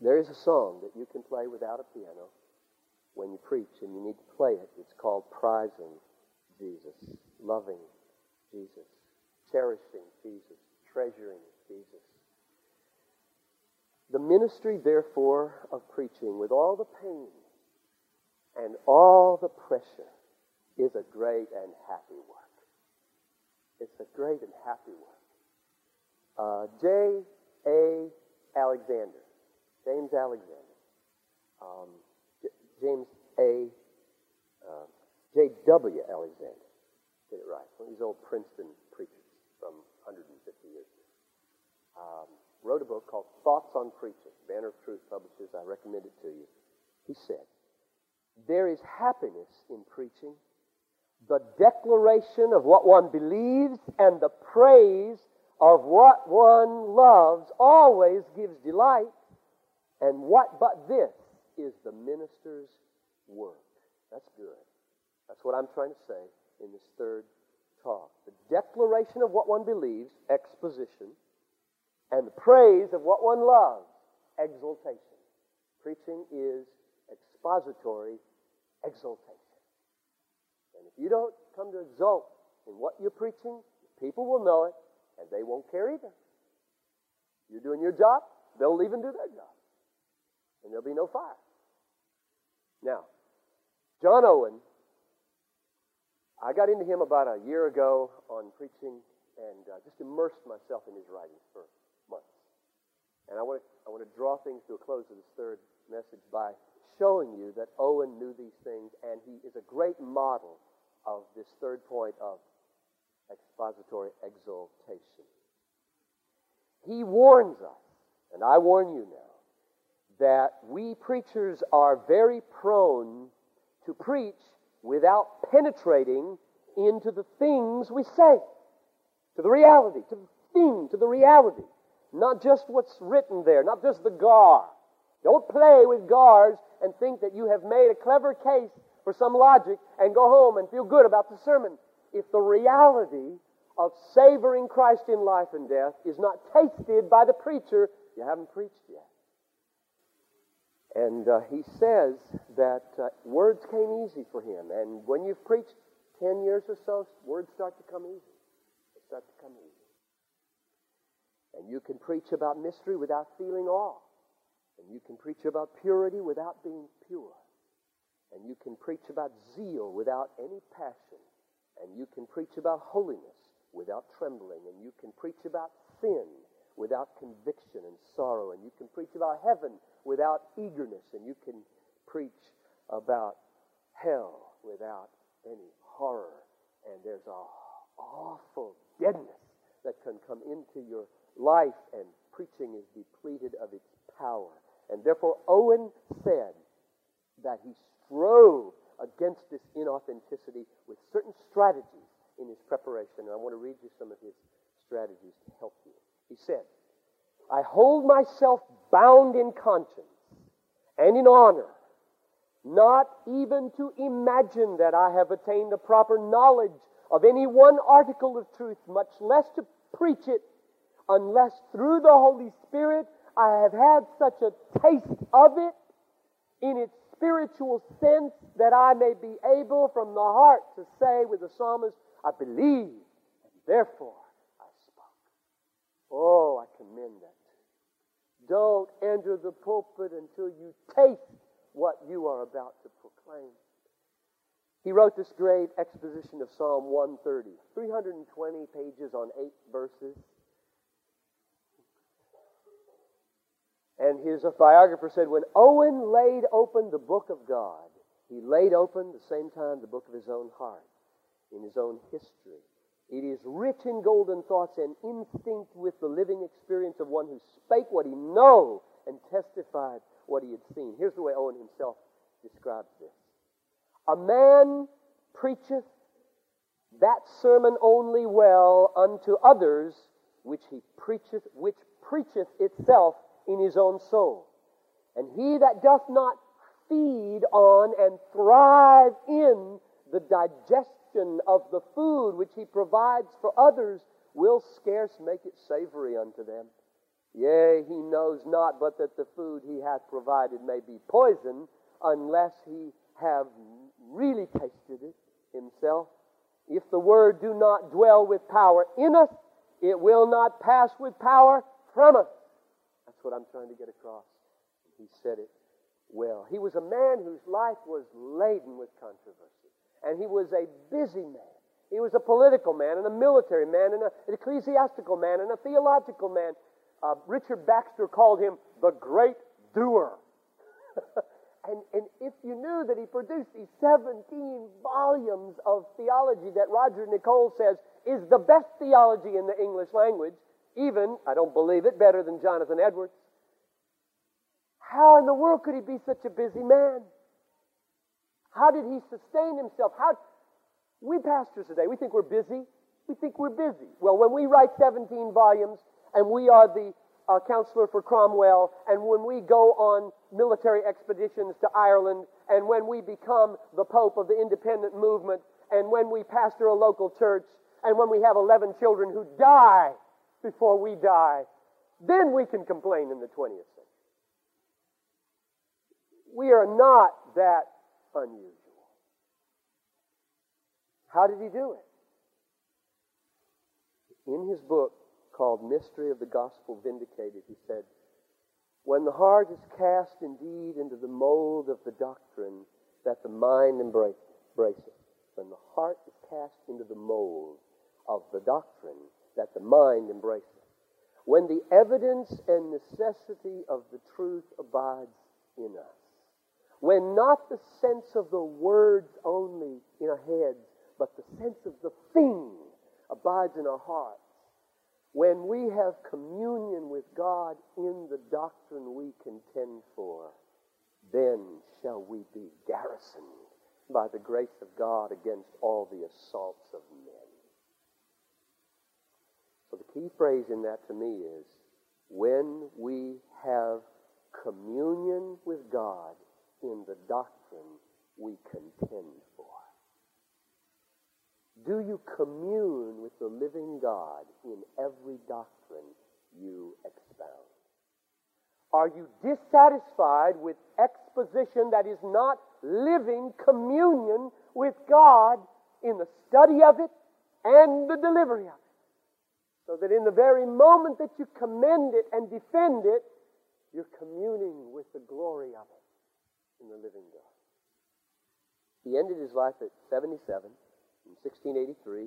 There 0.00 0.18
is 0.18 0.28
a 0.28 0.34
song 0.34 0.80
that 0.82 0.98
you 0.98 1.06
can 1.10 1.22
play 1.22 1.46
without 1.46 1.80
a 1.80 1.88
piano 1.96 2.28
when 3.14 3.32
you 3.32 3.38
preach, 3.38 3.80
and 3.80 3.94
you 3.94 4.02
need 4.04 4.18
to 4.18 4.36
play 4.36 4.52
it. 4.52 4.68
It's 4.78 4.92
called 4.92 5.24
Prizing 5.30 5.96
Jesus, 6.58 7.16
Loving 7.42 7.80
Jesus, 8.52 8.84
Cherishing 9.50 10.04
Jesus, 10.22 10.60
Treasuring 10.92 11.40
Jesus. 11.66 12.04
The 14.12 14.18
ministry, 14.18 14.78
therefore, 14.84 15.66
of 15.72 15.88
preaching 15.88 16.38
with 16.38 16.50
all 16.50 16.76
the 16.76 16.84
pain 17.00 17.28
and 18.58 18.76
all 18.86 19.38
the 19.40 19.48
pressure 19.48 20.10
is 20.78 20.90
a 20.94 21.04
great 21.12 21.48
and 21.52 21.72
happy 21.88 22.20
work. 22.28 22.54
It's 23.80 23.98
a 24.00 24.08
great 24.16 24.40
and 24.42 24.52
happy 24.64 24.92
work. 24.96 25.24
Uh, 26.38 26.66
J. 26.80 27.24
A. 27.66 28.08
Alexander, 28.56 29.20
James 29.84 30.12
Alexander, 30.16 30.76
um, 31.60 31.92
J- 32.40 32.56
James 32.80 33.06
A. 33.38 33.68
Uh, 34.64 34.86
J. 35.34 35.52
W. 35.66 36.00
Alexander, 36.08 36.68
get 37.28 37.40
it 37.40 37.48
right. 37.48 37.68
One 37.76 37.88
of 37.88 37.92
these 37.92 38.00
old 38.00 38.16
Princeton 38.24 38.72
preachers 38.92 39.28
from 39.60 39.76
150 40.08 40.24
years 40.72 40.88
ago. 40.88 41.04
Um, 42.00 42.28
wrote 42.64 42.80
a 42.80 42.88
book 42.88 43.04
called 43.08 43.26
Thoughts 43.44 43.76
on 43.76 43.92
Preaching. 44.00 44.32
Banner 44.48 44.68
of 44.72 44.78
Truth 44.84 45.00
Publishers. 45.10 45.52
I 45.52 45.64
recommend 45.66 46.06
it 46.06 46.14
to 46.22 46.28
you. 46.28 46.46
He 47.06 47.14
said, 47.26 47.44
There 48.46 48.68
is 48.68 48.78
happiness 48.98 49.48
in 49.70 49.80
preaching, 49.90 50.34
the 51.28 51.40
declaration 51.58 52.52
of 52.54 52.64
what 52.64 52.86
one 52.86 53.10
believes 53.10 53.78
and 53.98 54.20
the 54.20 54.28
praise 54.28 55.18
of 55.60 55.82
what 55.84 56.28
one 56.28 56.94
loves 56.94 57.50
always 57.58 58.22
gives 58.36 58.56
delight. 58.64 59.10
And 60.00 60.20
what 60.20 60.60
but 60.60 60.86
this 60.88 61.10
is 61.56 61.72
the 61.84 61.92
minister's 61.92 62.68
work? 63.26 63.56
That's 64.12 64.28
good. 64.36 64.60
That's 65.28 65.42
what 65.42 65.54
I'm 65.54 65.66
trying 65.74 65.90
to 65.90 66.02
say 66.06 66.64
in 66.64 66.70
this 66.70 66.82
third 66.98 67.24
talk. 67.82 68.10
The 68.26 68.32
declaration 68.54 69.22
of 69.22 69.30
what 69.30 69.48
one 69.48 69.64
believes, 69.64 70.10
exposition, 70.30 71.10
and 72.12 72.26
the 72.26 72.30
praise 72.32 72.92
of 72.92 73.02
what 73.02 73.24
one 73.24 73.40
loves, 73.40 73.88
exaltation. 74.38 75.18
Preaching 75.82 76.24
is 76.30 76.66
expository 77.46 78.18
exaltation. 78.84 79.54
And 80.74 80.86
if 80.86 80.94
you 80.98 81.08
don't 81.08 81.32
come 81.54 81.70
to 81.72 81.80
exalt 81.80 82.26
in 82.66 82.74
what 82.74 82.94
you're 83.00 83.14
preaching, 83.14 83.60
people 84.00 84.26
will 84.26 84.44
know 84.44 84.64
it 84.64 84.74
and 85.18 85.26
they 85.30 85.42
won't 85.42 85.70
care 85.70 85.92
either. 85.92 86.10
You're 87.50 87.62
doing 87.62 87.80
your 87.80 87.92
job, 87.92 88.22
they'll 88.58 88.82
even 88.82 89.00
do 89.00 89.12
their 89.12 89.30
job. 89.30 89.54
And 90.64 90.72
there'll 90.72 90.84
be 90.84 90.94
no 90.94 91.06
fire. 91.06 91.38
Now, 92.82 93.06
John 94.02 94.24
Owen, 94.26 94.58
I 96.42 96.52
got 96.52 96.68
into 96.68 96.84
him 96.84 97.00
about 97.00 97.30
a 97.30 97.38
year 97.46 97.66
ago 97.66 98.10
on 98.28 98.50
preaching 98.58 99.00
and 99.38 99.62
uh, 99.70 99.78
just 99.84 99.96
immersed 100.00 100.42
myself 100.44 100.82
in 100.90 100.94
his 100.94 101.06
writings 101.08 101.40
for 101.52 101.64
months. 102.10 102.28
And 103.30 103.38
I 103.38 103.42
want, 103.42 103.62
to, 103.62 103.66
I 103.86 103.90
want 103.90 104.02
to 104.02 104.10
draw 104.18 104.36
things 104.42 104.60
to 104.66 104.74
a 104.74 104.80
close 104.82 105.06
of 105.08 105.16
this 105.16 105.30
third 105.38 105.58
message 105.88 106.20
by 106.32 106.52
showing 106.98 107.32
you 107.32 107.52
that 107.56 107.68
Owen 107.78 108.18
knew 108.18 108.34
these 108.38 108.56
things 108.64 108.90
and 109.02 109.20
he 109.24 109.46
is 109.46 109.56
a 109.56 109.62
great 109.66 110.00
model 110.00 110.58
of 111.06 111.22
this 111.36 111.46
third 111.60 111.84
point 111.86 112.14
of 112.20 112.38
expository 113.30 114.10
exaltation. 114.24 115.24
He 116.86 117.04
warns 117.04 117.60
us, 117.60 117.82
and 118.34 118.42
I 118.44 118.58
warn 118.58 118.94
you 118.94 119.06
now, 119.10 119.16
that 120.18 120.54
we 120.64 120.94
preachers 120.94 121.62
are 121.72 122.00
very 122.08 122.40
prone 122.60 123.28
to 123.84 123.94
preach 123.94 124.34
without 124.82 125.26
penetrating 125.50 126.38
into 126.76 127.10
the 127.10 127.24
things 127.38 127.90
we 127.90 128.04
say, 128.04 128.38
to 129.36 129.42
the 129.42 129.50
reality, 129.50 130.00
to 130.08 130.14
the 130.14 130.28
thing, 130.52 130.88
to 130.90 130.96
the 130.96 131.06
reality. 131.06 131.62
Not 132.12 132.42
just 132.42 132.64
what's 132.68 132.96
written 133.00 133.42
there, 133.44 133.62
not 133.62 133.82
just 133.82 134.02
the 134.02 134.10
gar. 134.10 134.66
Don't 135.26 135.48
play 135.48 135.82
with 135.90 136.08
gars 136.08 136.54
and 136.80 136.94
think 137.02 137.20
that 137.20 137.34
you 137.34 137.50
have 137.50 137.64
made 137.64 137.90
a 137.90 137.98
clever 137.98 138.32
case 138.32 138.70
for 139.02 139.12
some 139.12 139.34
logic 139.34 139.74
and 139.98 140.14
go 140.14 140.30
home 140.30 140.56
and 140.56 140.70
feel 140.70 140.84
good 140.84 141.04
about 141.04 141.28
the 141.28 141.36
sermon. 141.44 141.76
If 142.12 142.30
the 142.30 142.38
reality 142.38 143.34
of 143.76 143.90
savoring 144.14 144.68
Christ 144.68 145.02
in 145.08 145.18
life 145.18 145.48
and 145.52 145.68
death 145.68 145.94
is 146.06 146.14
not 146.20 146.38
tasted 146.54 147.10
by 147.10 147.24
the 147.24 147.32
preacher, 147.32 147.90
you 148.16 148.22
haven't 148.22 148.52
preached 148.54 148.86
yet. 148.88 149.02
And 150.94 151.26
uh, 151.26 151.40
he 151.50 151.64
says 151.80 152.14
that 152.56 152.86
uh, 152.96 153.08
words 153.24 153.66
came 153.68 154.06
easy 154.06 154.24
for 154.30 154.40
him. 154.40 154.70
And 154.70 155.02
when 155.06 155.24
you've 155.24 155.44
preached 155.44 155.74
10 156.20 156.44
years 156.44 156.62
or 156.68 156.78
so, 156.86 157.08
words 157.24 157.50
start 157.52 157.76
to 157.78 157.84
come 157.90 158.06
easy. 158.06 158.38
They 158.94 159.02
start 159.08 159.24
to 159.26 159.42
come 159.42 159.58
easy. 159.58 159.90
And 161.58 161.68
you 161.68 161.80
can 161.80 161.98
preach 161.98 162.30
about 162.30 162.62
mystery 162.62 162.96
without 162.96 163.26
feeling 163.36 163.66
awe. 163.66 164.05
And 164.78 164.92
you 164.92 165.00
can 165.06 165.16
preach 165.16 165.44
about 165.44 165.70
purity 165.80 166.20
without 166.20 166.62
being 166.62 166.86
pure. 167.06 167.32
And 168.34 168.44
you 168.46 168.56
can 168.62 168.76
preach 168.76 169.08
about 169.08 169.32
zeal 169.54 169.92
without 169.92 170.30
any 170.38 170.60
passion. 170.76 171.22
And 171.82 171.96
you 171.96 172.06
can 172.14 172.26
preach 172.26 172.56
about 172.58 172.80
holiness 172.82 173.38
without 173.72 174.04
trembling. 174.18 174.60
And 174.68 174.84
you 174.84 174.92
can 175.00 175.12
preach 175.16 175.44
about 175.44 175.70
sin 176.00 176.26
without 176.76 177.08
conviction 177.18 177.82
and 177.86 177.96
sorrow. 178.14 178.52
And 178.52 178.62
you 178.62 178.72
can 178.76 178.88
preach 178.92 179.14
about 179.14 179.40
heaven 179.44 179.72
without 180.04 180.42
eagerness. 180.58 181.04
And 181.14 181.26
you 181.26 181.36
can 181.44 181.62
preach 182.06 182.52
about 182.90 183.36
hell 183.92 184.52
without 184.62 185.10
any 185.46 185.70
horror. 185.82 186.44
And 186.92 187.02
there's 187.04 187.26
a 187.26 187.42
awful 187.98 188.74
deadness 189.00 189.40
that 189.84 189.94
can 190.04 190.14
come 190.26 190.40
into 190.44 190.86
your 190.86 191.06
life, 191.36 191.76
and 191.92 192.04
preaching 192.32 192.74
is 192.74 192.84
depleted 192.94 193.54
of 193.62 193.72
its 193.72 193.88
power. 194.18 194.52
And 194.90 195.02
therefore, 195.04 195.36
Owen 195.48 195.90
said 196.22 196.54
that 197.42 197.60
he 197.64 197.72
strove 198.06 198.72
against 199.02 199.40
this 199.50 199.60
inauthenticity 199.76 200.64
with 200.86 200.98
certain 201.12 201.32
strategies 201.50 202.10
in 202.40 202.48
his 202.48 202.58
preparation. 202.68 203.26
And 203.26 203.30
I 203.30 203.36
want 203.36 203.52
to 203.52 203.60
read 203.60 203.76
you 203.82 203.90
some 203.98 204.12
of 204.12 204.18
his 204.22 204.34
strategies 204.86 205.34
to 205.46 205.52
help 205.58 205.74
you. 205.84 205.92
He 206.28 206.36
said, 206.46 206.62
I 207.52 207.62
hold 207.62 208.06
myself 208.06 208.60
bound 208.90 209.36
in 209.36 209.52
conscience 209.52 210.06
and 210.98 211.16
in 211.16 211.26
honor, 211.26 211.66
not 212.64 213.06
even 213.26 213.70
to 213.76 213.92
imagine 213.98 214.78
that 214.78 214.94
I 214.94 215.12
have 215.12 215.30
attained 215.30 215.72
a 215.72 215.78
proper 215.78 216.18
knowledge 216.18 216.72
of 217.10 217.24
any 217.24 217.46
one 217.46 217.78
article 217.86 218.38
of 218.38 218.46
truth, 218.56 218.78
much 218.88 219.10
less 219.20 219.44
to 219.56 219.64
preach 219.94 220.26
it, 220.26 220.40
unless 221.08 221.52
through 221.70 222.00
the 222.00 222.10
Holy 222.10 222.50
Spirit 222.66 223.06
I 223.36 223.62
have 223.62 223.72
had 223.72 224.00
such 224.18 224.40
a 224.42 224.50
taste 224.80 225.22
of 225.32 225.52
it 225.58 225.74
in 226.62 226.78
its 226.78 226.92
spiritual 227.12 227.82
sense 228.00 228.32
that 228.56 228.72
I 228.72 228.94
may 228.94 229.12
be 229.20 229.36
able 229.58 229.90
from 229.92 230.14
the 230.14 230.20
heart 230.20 230.62
to 230.76 230.84
say 230.98 231.24
with 231.28 231.40
the 231.40 231.50
psalmist, 231.56 231.96
I 232.24 232.30
believe, 232.38 232.96
and 233.44 233.56
therefore 233.66 234.16
I 234.60 234.68
spoke. 234.80 235.20
Oh, 236.10 236.64
I 236.64 236.66
commend 236.76 237.20
that. 237.20 237.36
Don't 238.48 238.88
enter 239.02 239.36
the 239.36 239.52
pulpit 239.52 240.12
until 240.12 240.48
you 240.48 240.72
taste 240.94 241.20
what 241.72 241.96
you 242.08 242.26
are 242.26 242.42
about 242.42 242.74
to 242.84 242.88
proclaim. 243.00 243.50
He 244.84 244.92
wrote 244.92 245.16
this 245.16 245.32
great 245.36 245.70
exposition 245.78 246.40
of 246.40 246.48
Psalm 246.56 246.84
130, 246.84 247.50
320 247.74 248.66
pages 248.72 249.14
on 249.14 249.30
eight 249.42 249.52
verses. 249.72 250.16
And 253.98 254.20
his 254.26 254.44
biographer 254.58 255.10
said, 255.14 255.28
when 255.28 255.42
Owen 255.54 256.12
laid 256.12 256.44
open 256.52 256.90
the 256.90 256.98
book 256.98 257.30
of 257.30 257.46
God, 257.48 257.88
he 258.28 258.40
laid 258.40 258.74
open 258.74 259.08
at 259.14 259.20
the 259.20 259.26
same 259.28 259.50
time 259.50 259.80
the 259.80 259.86
book 259.86 260.04
of 260.08 260.14
his 260.14 260.28
own 260.28 260.50
heart, 260.58 260.84
in 261.54 261.62
his 261.62 261.76
own 261.76 261.98
history. 262.10 262.60
It 263.08 263.24
is 263.24 263.38
rich 263.44 263.86
in 263.86 264.02
golden 264.02 264.42
thoughts 264.42 264.78
and 264.78 264.96
instinct 265.04 265.74
with 265.76 265.94
the 266.00 266.08
living 266.08 266.42
experience 266.44 266.98
of 266.98 267.08
one 267.08 267.26
who 267.26 267.40
spake 267.56 267.86
what 267.90 268.04
he 268.04 268.12
knew 268.12 268.82
and 269.06 269.18
testified 269.30 270.00
what 270.26 270.42
he 270.42 270.50
had 270.50 270.60
seen. 270.74 270.94
Here's 270.98 271.14
the 271.14 271.22
way 271.22 271.32
Owen 271.36 271.56
himself 271.56 271.96
describes 272.42 272.88
this. 273.00 273.14
A 274.08 274.16
man 274.16 274.88
preacheth 275.34 275.84
that 277.00 277.20
sermon 277.40 277.76
only 277.80 278.26
well 278.26 278.92
unto 278.96 279.36
others 279.44 279.94
which 280.42 280.62
he 280.70 280.80
preacheth, 280.96 281.42
which 281.54 281.76
preacheth 282.02 282.48
itself 282.58 283.14
in 283.48 283.60
his 283.60 283.76
own 283.76 283.98
soul. 284.10 284.46
And 285.16 285.28
he 285.34 285.58
that 285.58 285.82
doth 285.82 286.04
not 286.08 286.36
feed 286.88 287.40
on 287.52 287.94
and 287.98 288.18
thrive 288.32 289.12
in 289.28 289.80
the 290.12 290.20
digestion 290.20 291.40
of 291.46 291.62
the 291.72 291.80
food 291.94 292.36
which 292.36 292.52
he 292.54 292.64
provides 292.64 293.28
for 293.40 293.52
others 293.58 294.00
will 294.34 294.62
scarce 294.76 295.12
make 295.24 295.40
it 295.44 295.54
savory 295.66 296.16
unto 296.16 296.44
them. 296.44 296.66
Yea, 297.34 297.84
he 297.88 297.96
knows 297.96 298.40
not 298.46 298.78
but 298.78 298.98
that 298.98 299.16
the 299.16 299.26
food 299.36 299.62
he 299.66 299.80
hath 299.80 300.00
provided 300.08 300.62
may 300.62 300.80
be 300.86 300.98
poison 301.08 301.66
unless 302.02 302.52
he 302.66 302.90
have 303.20 303.46
really 304.10 304.46
tasted 304.58 305.02
it 305.02 305.14
himself. 305.52 306.08
If 306.68 306.82
the 306.90 306.98
word 306.98 307.40
do 307.40 307.54
not 307.54 307.92
dwell 307.92 308.26
with 308.26 308.46
power 308.48 308.86
in 308.98 309.14
us, 309.14 309.28
it 309.82 309.98
will 309.98 310.26
not 310.26 310.60
pass 310.60 310.90
with 310.98 311.18
power 311.18 311.62
from 311.94 312.16
us. 312.16 312.26
What 313.26 313.34
I'm 313.34 313.50
trying 313.50 313.66
to 313.66 313.74
get 313.74 313.90
across. 313.90 314.22
He 315.02 315.10
said 315.18 315.42
it 315.42 315.50
well. 316.14 316.46
He 316.46 316.62
was 316.62 316.78
a 316.78 316.80
man 316.80 317.26
whose 317.26 317.42
life 317.50 317.82
was 317.82 318.06
laden 318.14 318.78
with 318.78 318.86
controversy. 319.02 319.66
And 320.06 320.14
he 320.14 320.30
was 320.30 320.46
a 320.54 320.70
busy 320.94 321.26
man. 321.26 321.54
He 321.90 321.98
was 321.98 322.14
a 322.14 322.22
political 322.22 322.70
man 322.70 323.02
and 323.02 323.06
a 323.06 323.10
military 323.10 323.66
man 323.66 323.98
and 323.98 324.06
a, 324.06 324.14
an 324.30 324.38
ecclesiastical 324.38 325.18
man 325.18 325.42
and 325.42 325.50
a 325.50 325.58
theological 325.58 326.30
man. 326.30 326.54
Uh, 327.02 327.18
Richard 327.26 327.66
Baxter 327.66 328.06
called 328.06 328.38
him 328.38 328.62
the 328.78 328.94
great 328.94 329.42
doer. 329.74 330.22
and, 331.66 331.82
and 331.98 332.06
if 332.22 332.32
you 332.46 332.54
knew 332.54 332.86
that 332.86 332.94
he 332.94 333.10
produced 333.10 333.50
these 333.58 333.66
17 333.82 334.22
volumes 334.86 335.58
of 335.66 335.82
theology 335.98 336.54
that 336.54 336.70
Roger 336.70 337.10
Nicole 337.10 337.50
says 337.58 337.74
is 338.06 338.22
the 338.30 338.38
best 338.38 338.70
theology 338.78 339.34
in 339.34 339.50
the 339.50 339.58
English 339.58 339.90
language, 339.90 340.38
even, 340.76 341.16
I 341.26 341.34
don't 341.34 341.52
believe 341.52 341.86
it, 341.86 341.98
better 341.98 342.22
than 342.22 342.40
Jonathan 342.40 342.78
Edwards. 342.78 343.12
How 344.78 345.18
in 345.18 345.26
the 345.26 345.34
world 345.34 345.62
could 345.64 345.74
he 345.74 345.80
be 345.80 345.98
such 346.06 346.22
a 346.24 346.30
busy 346.30 346.62
man? 346.62 347.00
How 348.52 348.70
did 348.70 348.84
he 348.84 349.00
sustain 349.10 349.58
himself? 349.58 349.92
How 349.98 350.16
we 351.00 351.18
pastors 351.18 351.66
today, 351.68 351.88
we 351.88 351.96
think 351.96 352.14
we're 352.14 352.22
busy. 352.22 352.64
We 353.08 353.14
think 353.20 353.38
we're 353.38 353.52
busy. 353.52 353.88
Well, 354.00 354.16
when 354.16 354.32
we 354.32 354.46
write 354.46 354.70
17 354.78 355.08
volumes 355.32 355.78
and 356.14 356.30
we 356.30 356.48
are 356.48 356.68
the 356.68 356.92
uh, 357.28 357.40
counselor 357.46 357.86
for 357.90 358.02
Cromwell, 358.02 358.72
and 358.88 359.02
when 359.02 359.26
we 359.26 359.40
go 359.40 359.74
on 359.76 360.12
military 360.32 360.80
expeditions 360.86 361.54
to 361.60 361.68
Ireland, 361.74 362.24
and 362.48 362.66
when 362.68 362.86
we 362.86 363.00
become 363.00 363.56
the 363.76 363.84
Pope 363.84 364.16
of 364.16 364.28
the 364.28 364.38
independent 364.40 364.94
movement, 364.94 365.42
and 365.70 365.90
when 365.90 366.10
we 366.10 366.22
pastor 366.22 366.66
a 366.66 366.74
local 366.74 367.12
church, 367.18 367.44
and 367.82 367.98
when 367.98 368.08
we 368.08 368.22
have 368.22 368.36
11 368.36 368.74
children 368.78 369.10
who 369.12 369.26
die 369.38 369.90
before 370.46 370.78
we 370.78 370.94
die, 371.02 371.42
then 372.06 372.32
we 372.32 372.46
can 372.46 372.64
complain 372.64 373.10
in 373.10 373.18
the 373.18 373.26
20th 373.26 373.66
century. 373.74 374.06
We 376.34 376.52
are 376.52 376.66
not 376.66 377.34
that 377.34 377.64
unusual. 378.14 378.52
How 381.08 381.26
did 381.26 381.38
he 381.42 381.48
do 381.48 381.74
it? 381.74 381.82
In 384.30 384.48
his 384.48 384.60
book 384.68 384.92
called 385.32 385.68
Mystery 385.68 386.10
of 386.10 386.20
the 386.20 386.26
Gospel 386.26 386.80
Vindicated, 386.84 387.42
he 387.48 387.54
said, 387.66 387.82
When 388.84 389.04
the 389.04 389.12
heart 389.12 389.48
is 389.50 389.58
cast 389.78 390.22
indeed 390.22 390.76
into 390.78 390.96
the 390.96 391.08
mold 391.08 391.68
of 391.68 391.78
the 391.84 391.92
doctrine 391.92 392.64
that 393.04 393.22
the 393.22 393.28
mind 393.28 393.80
embraces, 393.80 394.22
when 395.34 395.50
the 395.50 395.62
heart 395.74 395.98
is 396.06 396.14
cast 396.28 396.68
into 396.68 396.84
the 396.84 396.94
mold 396.94 397.58
of 398.08 398.22
the 398.32 398.40
doctrine 398.40 399.10
that 399.36 399.54
the 399.54 399.60
mind 399.60 400.10
embraces, 400.10 400.46
when 401.24 401.46
the 401.46 401.60
evidence 401.74 402.40
and 402.48 402.70
necessity 402.70 403.62
of 403.68 403.82
the 403.92 404.00
truth 404.14 404.44
abides 404.58 405.16
in 405.58 405.72
us, 405.78 405.96
when 406.80 407.14
not 407.14 407.48
the 407.48 407.58
sense 407.80 408.14
of 408.14 408.30
the 408.30 408.42
words 408.42 409.10
only 409.24 409.78
in 410.00 410.08
our 410.08 410.20
heads, 410.26 410.64
but 410.98 411.16
the 411.16 411.24
sense 411.38 411.58
of 411.66 411.72
the 411.82 411.92
thing 412.12 412.50
abides 413.10 413.56
in 413.58 413.66
our 413.66 413.80
hearts, 413.84 414.20
when 415.12 415.46
we 415.46 415.70
have 415.74 415.94
communion 416.08 416.90
with 416.90 417.04
God 417.16 417.56
in 417.78 418.06
the 418.10 418.20
doctrine 418.30 418.94
we 418.94 419.12
contend 419.22 419.82
for, 419.94 420.30
then 421.12 421.40
shall 421.82 422.02
we 422.02 422.24
be 422.34 422.48
garrisoned 422.66 423.24
by 423.90 424.08
the 424.12 424.18
grace 424.18 424.60
of 424.60 424.68
God 424.76 425.12
against 425.12 425.48
all 425.62 425.88
the 425.90 426.04
assaults 426.06 426.68
of 426.74 426.80
men. 427.04 427.15
So 429.76 429.84
the 429.84 430.00
key 430.00 430.08
phrase 430.16 430.44
in 430.50 430.62
that 430.62 430.86
to 430.88 430.94
me 430.94 431.24
is 431.24 431.44
when 432.08 432.68
we 432.76 433.16
have 433.44 433.80
communion 434.42 435.36
with 435.44 435.58
God 435.72 436.14
in 436.62 436.84
the 436.86 436.96
doctrine 437.08 437.80
we 438.16 438.34
contend 438.50 439.12
for. 439.36 439.46
Do 441.66 441.80
you 441.80 442.00
commune 442.16 443.02
with 443.02 443.12
the 443.18 443.26
living 443.26 443.80
God 443.82 444.24
in 444.44 444.62
every 444.78 445.18
doctrine 445.28 445.92
you 446.38 446.76
expound? 446.84 447.32
Are 448.72 448.88
you 448.88 449.08
dissatisfied 449.22 450.36
with 450.36 450.56
exposition 450.78 451.70
that 451.72 451.86
is 451.86 451.98
not 452.04 452.38
living 452.62 453.32
communion 453.42 454.30
with 454.54 454.74
God 454.88 455.38
in 455.82 455.98
the 455.98 456.06
study 456.28 456.62
of 456.62 456.76
it 456.78 456.90
and 457.44 457.88
the 457.88 457.96
delivery 457.96 458.44
of 458.44 458.54
it? 458.54 458.65
So 459.66 459.76
that 459.80 459.90
in 459.90 460.04
the 460.04 460.14
very 460.14 460.46
moment 460.46 460.98
that 460.98 461.10
you 461.18 461.26
commend 461.38 461.94
it 461.94 462.06
and 462.12 462.30
defend 462.30 462.86
it, 462.86 463.02
you're 463.74 463.90
communing 463.98 464.72
with 464.72 464.86
the 464.94 465.02
glory 465.06 465.50
of 465.58 465.66
it 465.68 466.62
in 466.62 466.70
the 466.70 466.76
living 466.76 467.04
God. 467.12 467.34
He 468.86 468.96
ended 468.96 469.18
his 469.18 469.34
life 469.34 469.58
at 469.60 469.74
77 469.90 470.22
in 470.46 471.14
1683, 471.26 472.06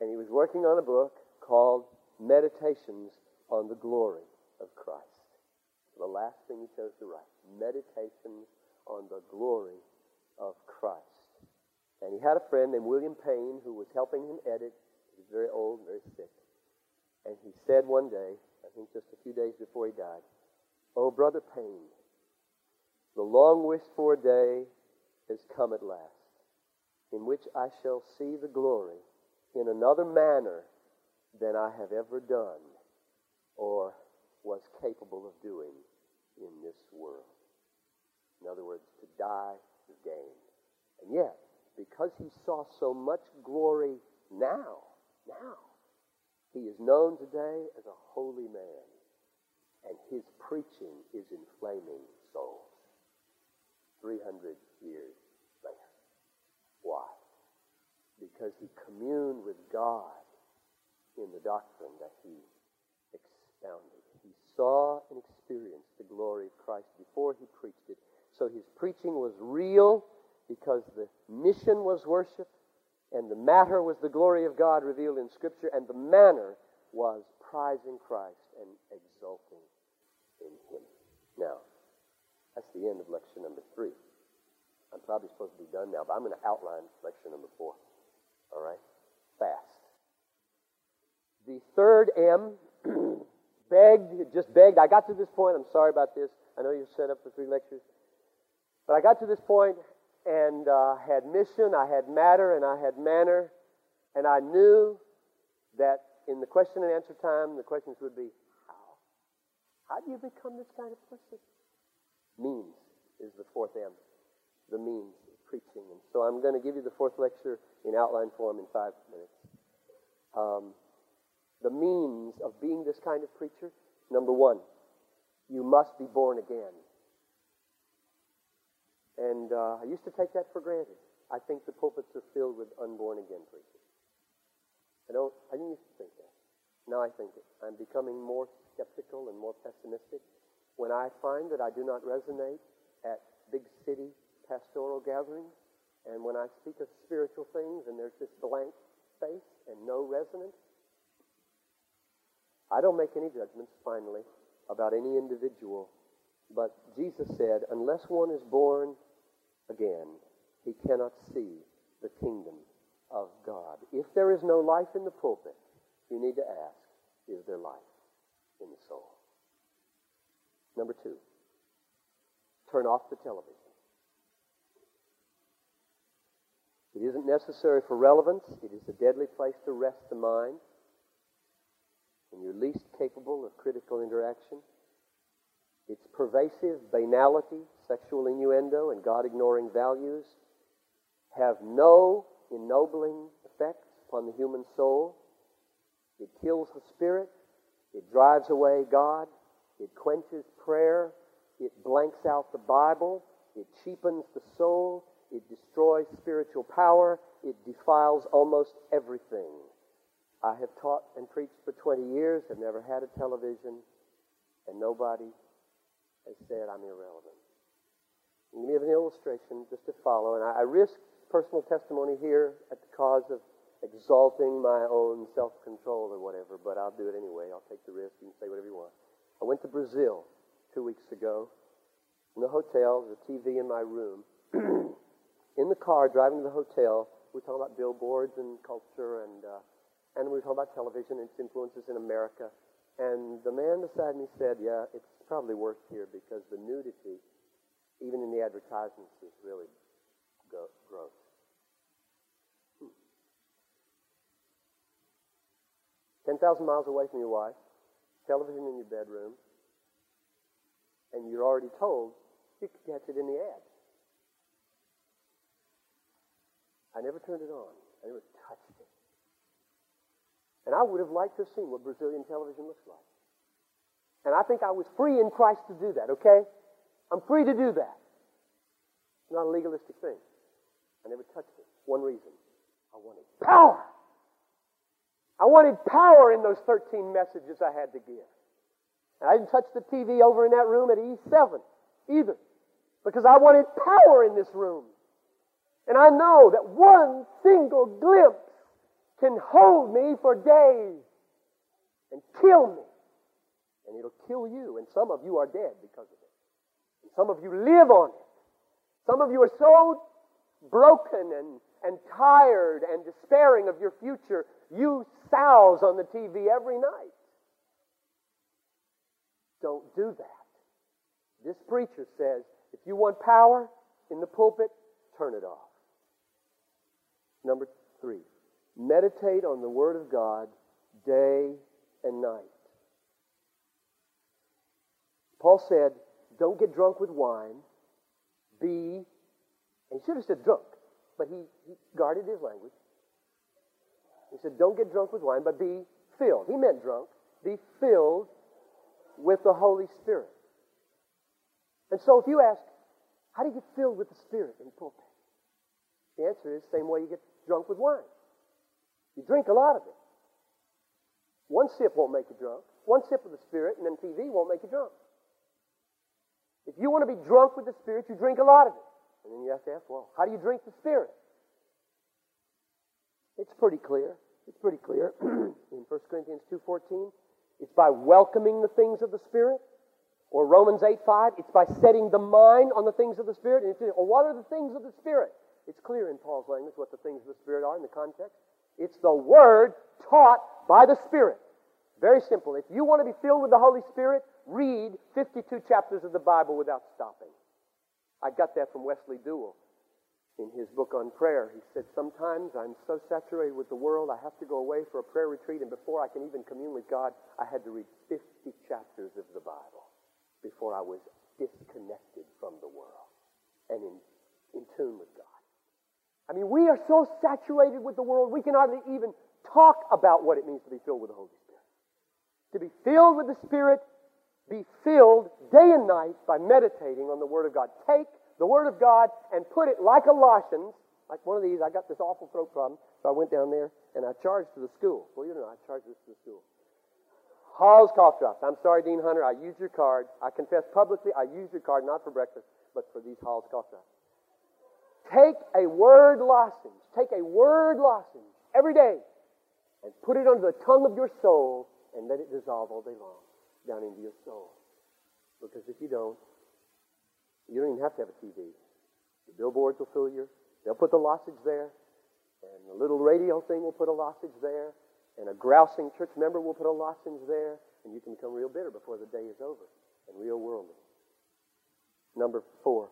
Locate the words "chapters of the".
395.68-396.18, 408.68-409.40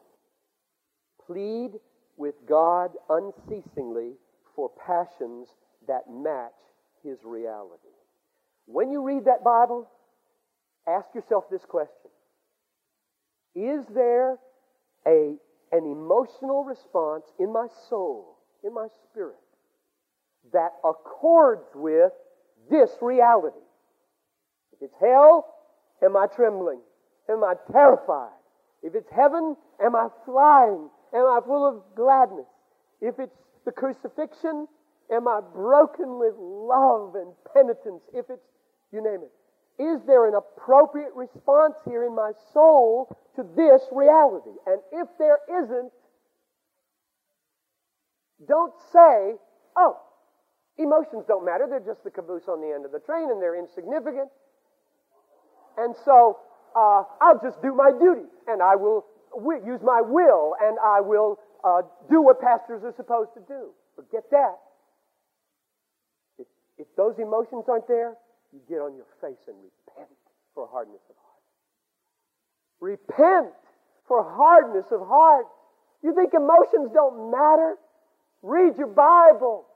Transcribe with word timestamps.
plead 1.26 1.72
with 2.16 2.34
God 2.48 2.90
unceasingly 3.08 4.12
for 4.54 4.70
passions 4.86 5.48
that 5.88 6.10
match 6.10 6.52
His 7.02 7.18
reality. 7.24 7.94
When 8.66 8.90
you 8.90 9.02
read 9.02 9.24
that 9.24 9.42
Bible, 9.44 9.88
ask 10.96 11.14
yourself 11.14 11.44
this 11.50 11.64
question 11.64 12.10
Is 13.54 13.84
there 13.94 14.36
a, 15.06 15.34
an 15.72 15.84
emotional 15.84 16.64
response 16.64 17.24
in 17.38 17.52
my 17.52 17.66
soul, 17.88 18.38
in 18.64 18.74
my 18.74 18.88
spirit, 19.04 19.36
that 20.52 20.72
accords 20.84 21.66
with 21.74 22.12
this 22.70 22.90
reality? 23.00 23.56
If 24.72 24.82
it's 24.82 24.94
hell, 25.00 25.46
am 26.02 26.16
I 26.16 26.26
trembling? 26.34 26.80
Am 27.28 27.44
I 27.44 27.54
terrified? 27.70 28.32
If 28.82 28.94
it's 28.94 29.10
heaven, 29.14 29.56
am 29.84 29.94
I 29.94 30.08
flying? 30.24 30.88
Am 31.14 31.26
I 31.26 31.40
full 31.44 31.66
of 31.68 31.82
gladness? 31.94 32.46
If 33.00 33.18
it's 33.18 33.36
the 33.64 33.72
crucifixion, 33.72 34.66
am 35.12 35.28
I 35.28 35.40
broken 35.40 36.18
with 36.18 36.34
love 36.38 37.14
and 37.14 37.32
penitence? 37.52 38.02
If 38.14 38.30
it's, 38.30 38.42
you 38.92 39.02
name 39.02 39.20
it. 39.22 39.32
Is 39.80 40.04
there 40.06 40.28
an 40.28 40.34
appropriate 40.34 41.16
response 41.16 41.76
here 41.88 42.04
in 42.04 42.14
my 42.14 42.32
soul 42.52 43.16
to 43.36 43.42
this 43.56 43.80
reality? 43.90 44.52
And 44.66 44.78
if 44.92 45.08
there 45.18 45.38
isn't, 45.48 45.90
don't 48.46 48.74
say, 48.92 49.40
oh, 49.76 49.96
emotions 50.76 51.24
don't 51.26 51.46
matter. 51.46 51.64
They're 51.64 51.80
just 51.80 52.04
the 52.04 52.10
caboose 52.10 52.44
on 52.46 52.60
the 52.60 52.74
end 52.74 52.84
of 52.84 52.92
the 52.92 53.00
train 53.00 53.30
and 53.30 53.40
they're 53.40 53.58
insignificant. 53.58 54.28
And 55.78 55.96
so 56.04 56.36
uh, 56.76 57.04
I'll 57.22 57.40
just 57.42 57.62
do 57.62 57.74
my 57.74 57.90
duty 57.90 58.28
and 58.48 58.60
I 58.60 58.76
will 58.76 59.06
use 59.64 59.80
my 59.82 60.02
will 60.04 60.56
and 60.60 60.76
I 60.84 61.00
will 61.00 61.38
uh, 61.64 61.80
do 62.10 62.20
what 62.20 62.38
pastors 62.38 62.84
are 62.84 62.92
supposed 62.96 63.32
to 63.32 63.40
do. 63.48 63.70
Forget 63.96 64.24
that. 64.30 64.56
If, 66.38 66.46
if 66.76 66.86
those 66.98 67.18
emotions 67.18 67.64
aren't 67.66 67.88
there, 67.88 68.16
you 68.52 68.60
get 68.68 68.80
on 68.80 68.96
your 68.96 69.06
face 69.20 69.40
and 69.46 69.56
repent 69.62 70.10
for 70.54 70.68
hardness 70.70 71.02
of 71.08 71.16
heart. 71.16 71.44
Repent 72.80 73.54
for 74.08 74.24
hardness 74.24 74.86
of 74.90 75.06
heart. 75.06 75.46
You 76.02 76.14
think 76.14 76.34
emotions 76.34 76.90
don't 76.92 77.30
matter? 77.30 77.76
Read 78.42 78.76
your 78.78 78.88
Bible. 78.88 79.66